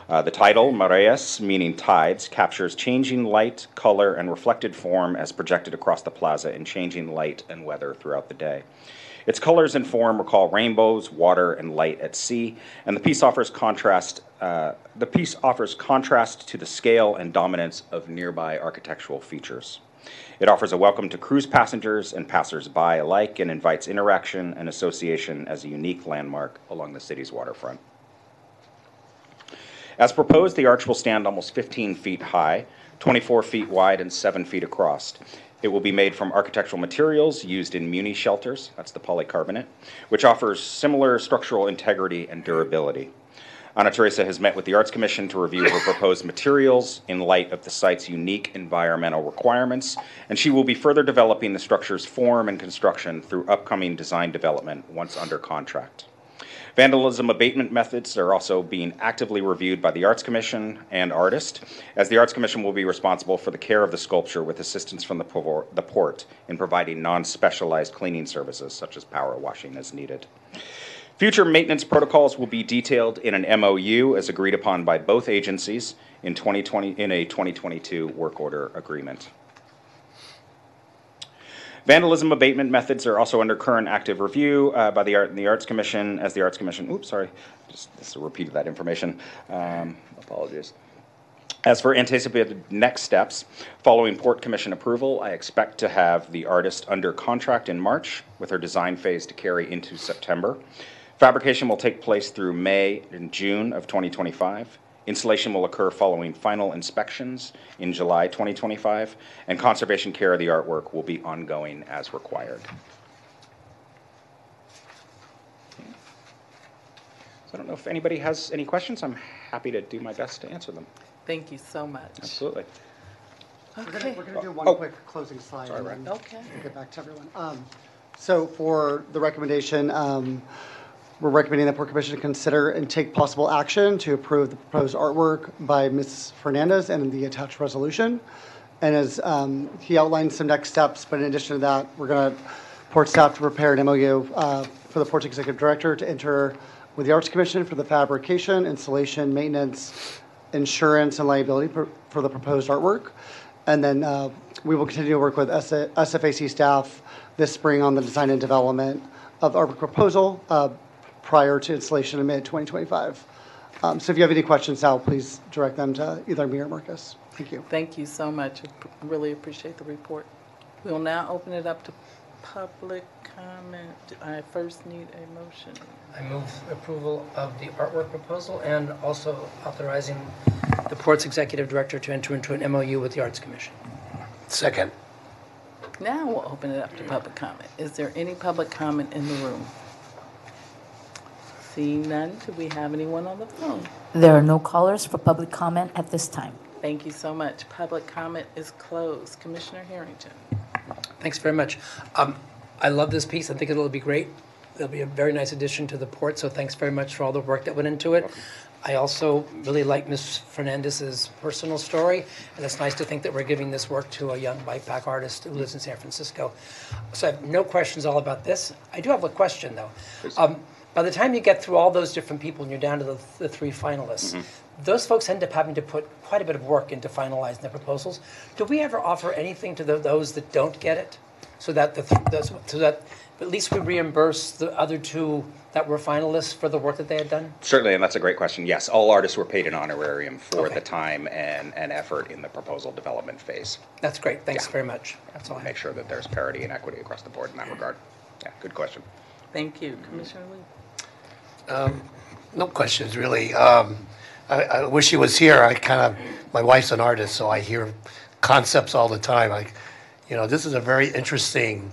[0.09, 5.75] Uh, the title, Mareas, meaning tides, captures changing light, color, and reflected form as projected
[5.75, 8.63] across the plaza in changing light and weather throughout the day.
[9.27, 12.57] Its colors and form recall rainbows, water, and light at sea,
[12.87, 14.23] and the piece offers contrast.
[14.41, 19.81] Uh, the piece offers contrast to the scale and dominance of nearby architectural features.
[20.41, 25.47] It offers a welcome to cruise passengers and passers-by alike and invites interaction and association
[25.47, 27.79] as a unique landmark along the city's waterfront.
[29.99, 32.67] As proposed, the arch will stand almost 15 feet high,
[32.99, 35.15] 24 feet wide and 7 feet across.
[35.63, 39.67] It will be made from architectural materials used in muni shelters, that's the polycarbonate,
[40.09, 43.11] which offers similar structural integrity and durability.
[43.75, 47.53] Ana Teresa has met with the Arts Commission to review her proposed materials in light
[47.53, 49.97] of the site's unique environmental requirements,
[50.29, 54.91] and she will be further developing the structure's form and construction through upcoming design development
[54.91, 56.05] once under contract.
[56.77, 61.65] Vandalism abatement methods are also being actively reviewed by the Arts Commission and artist,
[61.97, 65.03] as the Arts Commission will be responsible for the care of the sculpture with assistance
[65.03, 70.27] from the port in providing non-specialized cleaning services such as power washing as needed.
[71.23, 75.95] Future maintenance protocols will be detailed in an MOU as agreed upon by both agencies
[76.25, 79.31] in 2020, in a 2022 work order agreement.
[81.87, 85.47] Vandalism abatement methods are also under current active review uh, by the Art, and the
[85.47, 87.31] Arts Commission, as the Arts Commission, oops, sorry,
[87.69, 89.21] just, a repeat of that information.
[89.49, 90.73] Um, apologies.
[91.63, 93.45] As for anticipated next steps,
[93.85, 98.51] following Port Commission approval, I expect to have the artist under contract in March with
[98.51, 100.59] her design phase to carry into September.
[101.27, 104.77] Fabrication will take place through May and June of 2025.
[105.07, 109.15] Installation will occur following final inspections in July 2025,
[109.47, 112.61] and conservation care of the artwork will be ongoing as required.
[115.79, 115.85] So
[117.55, 119.05] I don't know if anybody has any questions.
[119.05, 119.15] I'm
[119.53, 120.85] happy to do my best to answer them.
[121.25, 122.11] Thank you so much.
[122.19, 122.65] Absolutely.
[123.77, 123.93] We're Okay.
[124.01, 124.75] gonna, we're gonna do one Oh.
[124.75, 125.69] quick closing slide.
[125.69, 126.03] Sorry, and Ryan.
[126.03, 126.39] then Okay.
[126.53, 127.29] we'll Get back to everyone.
[127.37, 127.65] Um,
[128.19, 130.43] So for the recommendation, um,
[131.23, 135.53] we're recommending that Port Commission consider and take possible action to approve the proposed artwork
[135.61, 136.33] by Ms.
[136.43, 138.21] Fernandez and the attached resolution.
[138.81, 142.35] And as um, he outlined some next steps, but in addition to that, we're going
[142.35, 142.43] to,
[142.91, 146.57] Port staff to prepare an MOU uh, for the Port's Executive Director to enter
[146.97, 150.21] with the Arts Commission for the fabrication, installation, maintenance,
[150.53, 151.73] insurance, and liability
[152.11, 153.13] for the proposed artwork.
[153.69, 154.29] And then uh,
[154.65, 157.01] we will continue to work with SFAC staff
[157.37, 159.03] this spring on the design and development
[159.41, 160.69] of the artwork proposal uh,
[161.33, 163.17] prior to installation in mid-2025.
[163.83, 166.69] Um, So if you have any questions now, please direct them to either me or
[166.69, 167.17] Marcus.
[167.31, 167.65] Thank you.
[167.71, 168.61] Thank you so much.
[168.63, 170.27] I really appreciate the report.
[170.85, 171.93] We'll now open it up to
[172.43, 173.97] public comment.
[174.21, 175.73] I first need a motion.
[176.15, 180.21] I move approval of the artwork proposal and also authorizing
[180.91, 183.73] the Port's Executive Director to enter into an MOU with the Arts Commission.
[184.49, 184.93] Second.
[185.99, 187.71] Now we'll open it up to public comment.
[187.79, 189.65] Is there any public comment in the room?
[191.75, 193.81] Seeing none, do we have anyone on the phone?
[194.15, 196.53] There are no callers for public comment at this time.
[196.83, 197.67] Thank you so much.
[197.71, 199.41] Public comment is closed.
[199.41, 200.33] Commissioner Harrington.
[201.21, 201.79] Thanks very much.
[202.15, 202.37] Um,
[202.83, 203.51] I love this piece.
[203.51, 204.29] I think it'll be great.
[204.75, 207.33] It'll be a very nice addition to the port, so thanks very much for all
[207.33, 208.31] the work that went into it.
[208.85, 210.39] I also really like Ms.
[210.39, 212.25] Fernandez's personal story,
[212.57, 215.45] and it's nice to think that we're giving this work to a young BIPOC artist
[215.45, 216.53] who lives in San Francisco.
[217.13, 218.75] So I have no questions all about this.
[218.93, 219.91] I do have a question, though.
[220.37, 220.57] Um,
[220.95, 223.19] By the time you get through all those different people and you're down to the,
[223.39, 224.85] the three finalists, mm-hmm.
[224.85, 227.71] those folks end up having to put quite a bit of work into finalizing their
[227.71, 228.21] proposals.
[228.57, 231.19] Do we ever offer anything to the, those that don't get it?
[231.59, 233.03] So that the, those- so that
[233.41, 237.17] at least we reimburse the other two that were finalists for the work that they
[237.17, 237.53] had done?
[237.61, 238.67] Certainly, and that's a great question.
[238.67, 240.75] Yes, all artists were paid an honorarium for Okay.
[240.75, 243.79] the time and, and effort in the proposal development phase.
[244.01, 244.45] That's great.
[244.45, 244.73] Thanks Yeah.
[244.73, 245.17] very much.
[245.33, 245.65] That's all I have.
[245.67, 247.97] Make sure that there's parity and equity across the board in that regard.
[248.43, 249.03] Yeah, good question.
[249.53, 249.99] Thank you.
[250.09, 250.59] Commissioner Lee.
[252.55, 253.55] No questions, really.
[253.55, 253.97] Um,
[254.49, 255.63] I, I wish he was here.
[255.63, 256.17] I kind of,
[256.53, 257.95] my wife's an artist, so I hear
[258.43, 259.51] concepts all the time.
[259.51, 259.73] Like,
[260.29, 261.91] you know, this is a very interesting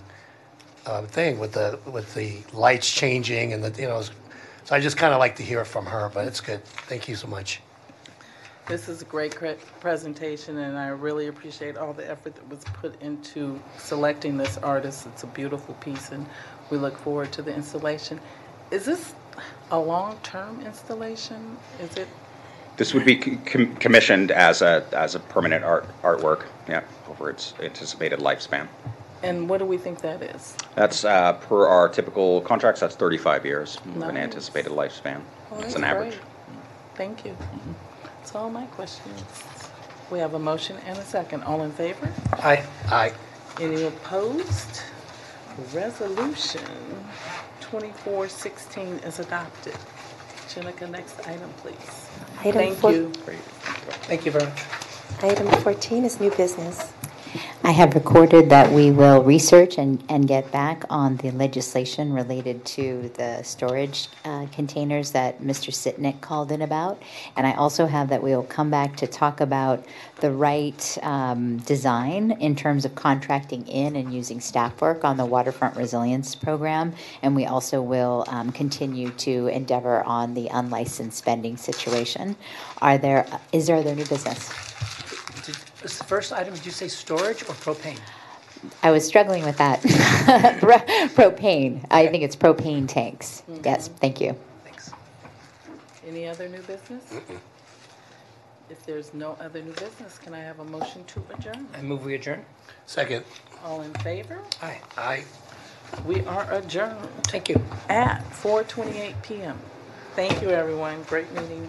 [0.86, 4.02] uh, thing with the with the lights changing and the you know.
[4.02, 4.12] So
[4.70, 6.64] I just kind of like to hear from her, but it's good.
[6.64, 7.60] Thank you so much.
[8.68, 9.36] This is a great
[9.80, 15.06] presentation, and I really appreciate all the effort that was put into selecting this artist.
[15.06, 16.24] It's a beautiful piece, and
[16.70, 18.20] we look forward to the installation.
[18.70, 19.14] Is this
[19.70, 21.56] a long-term installation?
[21.80, 22.08] Is it,
[22.76, 27.54] This would be com- commissioned as a, as a permanent art, artwork, yeah, over its
[27.60, 28.68] anticipated lifespan.
[29.22, 30.56] and what do we think that is?
[30.76, 35.20] That's, uh, per our typical contracts, that's 35 years of an anticipated lifespan.
[35.52, 36.12] It's that's an average.
[36.14, 36.22] great.
[36.94, 37.36] Thank you.
[38.04, 39.22] That's all my questions.
[40.10, 41.42] We have a motion and a second.
[41.44, 42.08] All in favor?
[42.32, 42.64] Aye.
[42.88, 43.12] Aye.
[43.60, 44.80] Any opposed?
[45.74, 46.62] Resolution
[47.70, 49.74] 2416 is adopted.
[50.48, 52.08] Jenica, next item, please.
[52.40, 53.12] Item Thank four- you.
[53.24, 53.38] Great.
[54.08, 54.62] Thank you very much.
[55.22, 56.92] Item 14 is new business.
[57.62, 62.64] I have recorded that we will research and, and get back on the legislation related
[62.64, 65.70] to the storage uh, containers that Mr.
[65.70, 67.00] Sittnick called in about.
[67.36, 69.84] And I also have that we will come back to talk about
[70.20, 75.26] the right um, design in terms of contracting in and using staff work on the
[75.26, 76.92] waterfront resilience program.
[77.22, 82.34] And we also will um, continue to endeavor on the unlicensed spending situation.
[82.82, 84.50] Are there, is there other new business?
[85.80, 87.98] Did- Was the first item, did you say storage or propane?
[88.82, 89.80] I was struggling with that.
[90.60, 90.76] Pro-
[91.30, 91.84] propane.
[91.90, 93.42] I think it's propane tanks.
[93.50, 93.62] Mm-hmm.
[93.64, 94.36] Yes, thank you.
[94.64, 94.92] Thanks.
[96.06, 97.14] Any other new business?
[98.68, 101.66] If there's no other new business, can I have a motion to adjourn?
[101.74, 102.44] I move we adjourn.
[102.86, 103.24] Second.
[103.64, 104.38] All in favor?
[104.60, 104.80] Aye.
[104.98, 105.24] Aye.
[106.06, 107.60] We are adjourned Thank you.
[107.88, 109.58] at 4:28 PM.
[110.14, 111.02] Thank you, everyone.
[111.04, 111.68] Great meeting.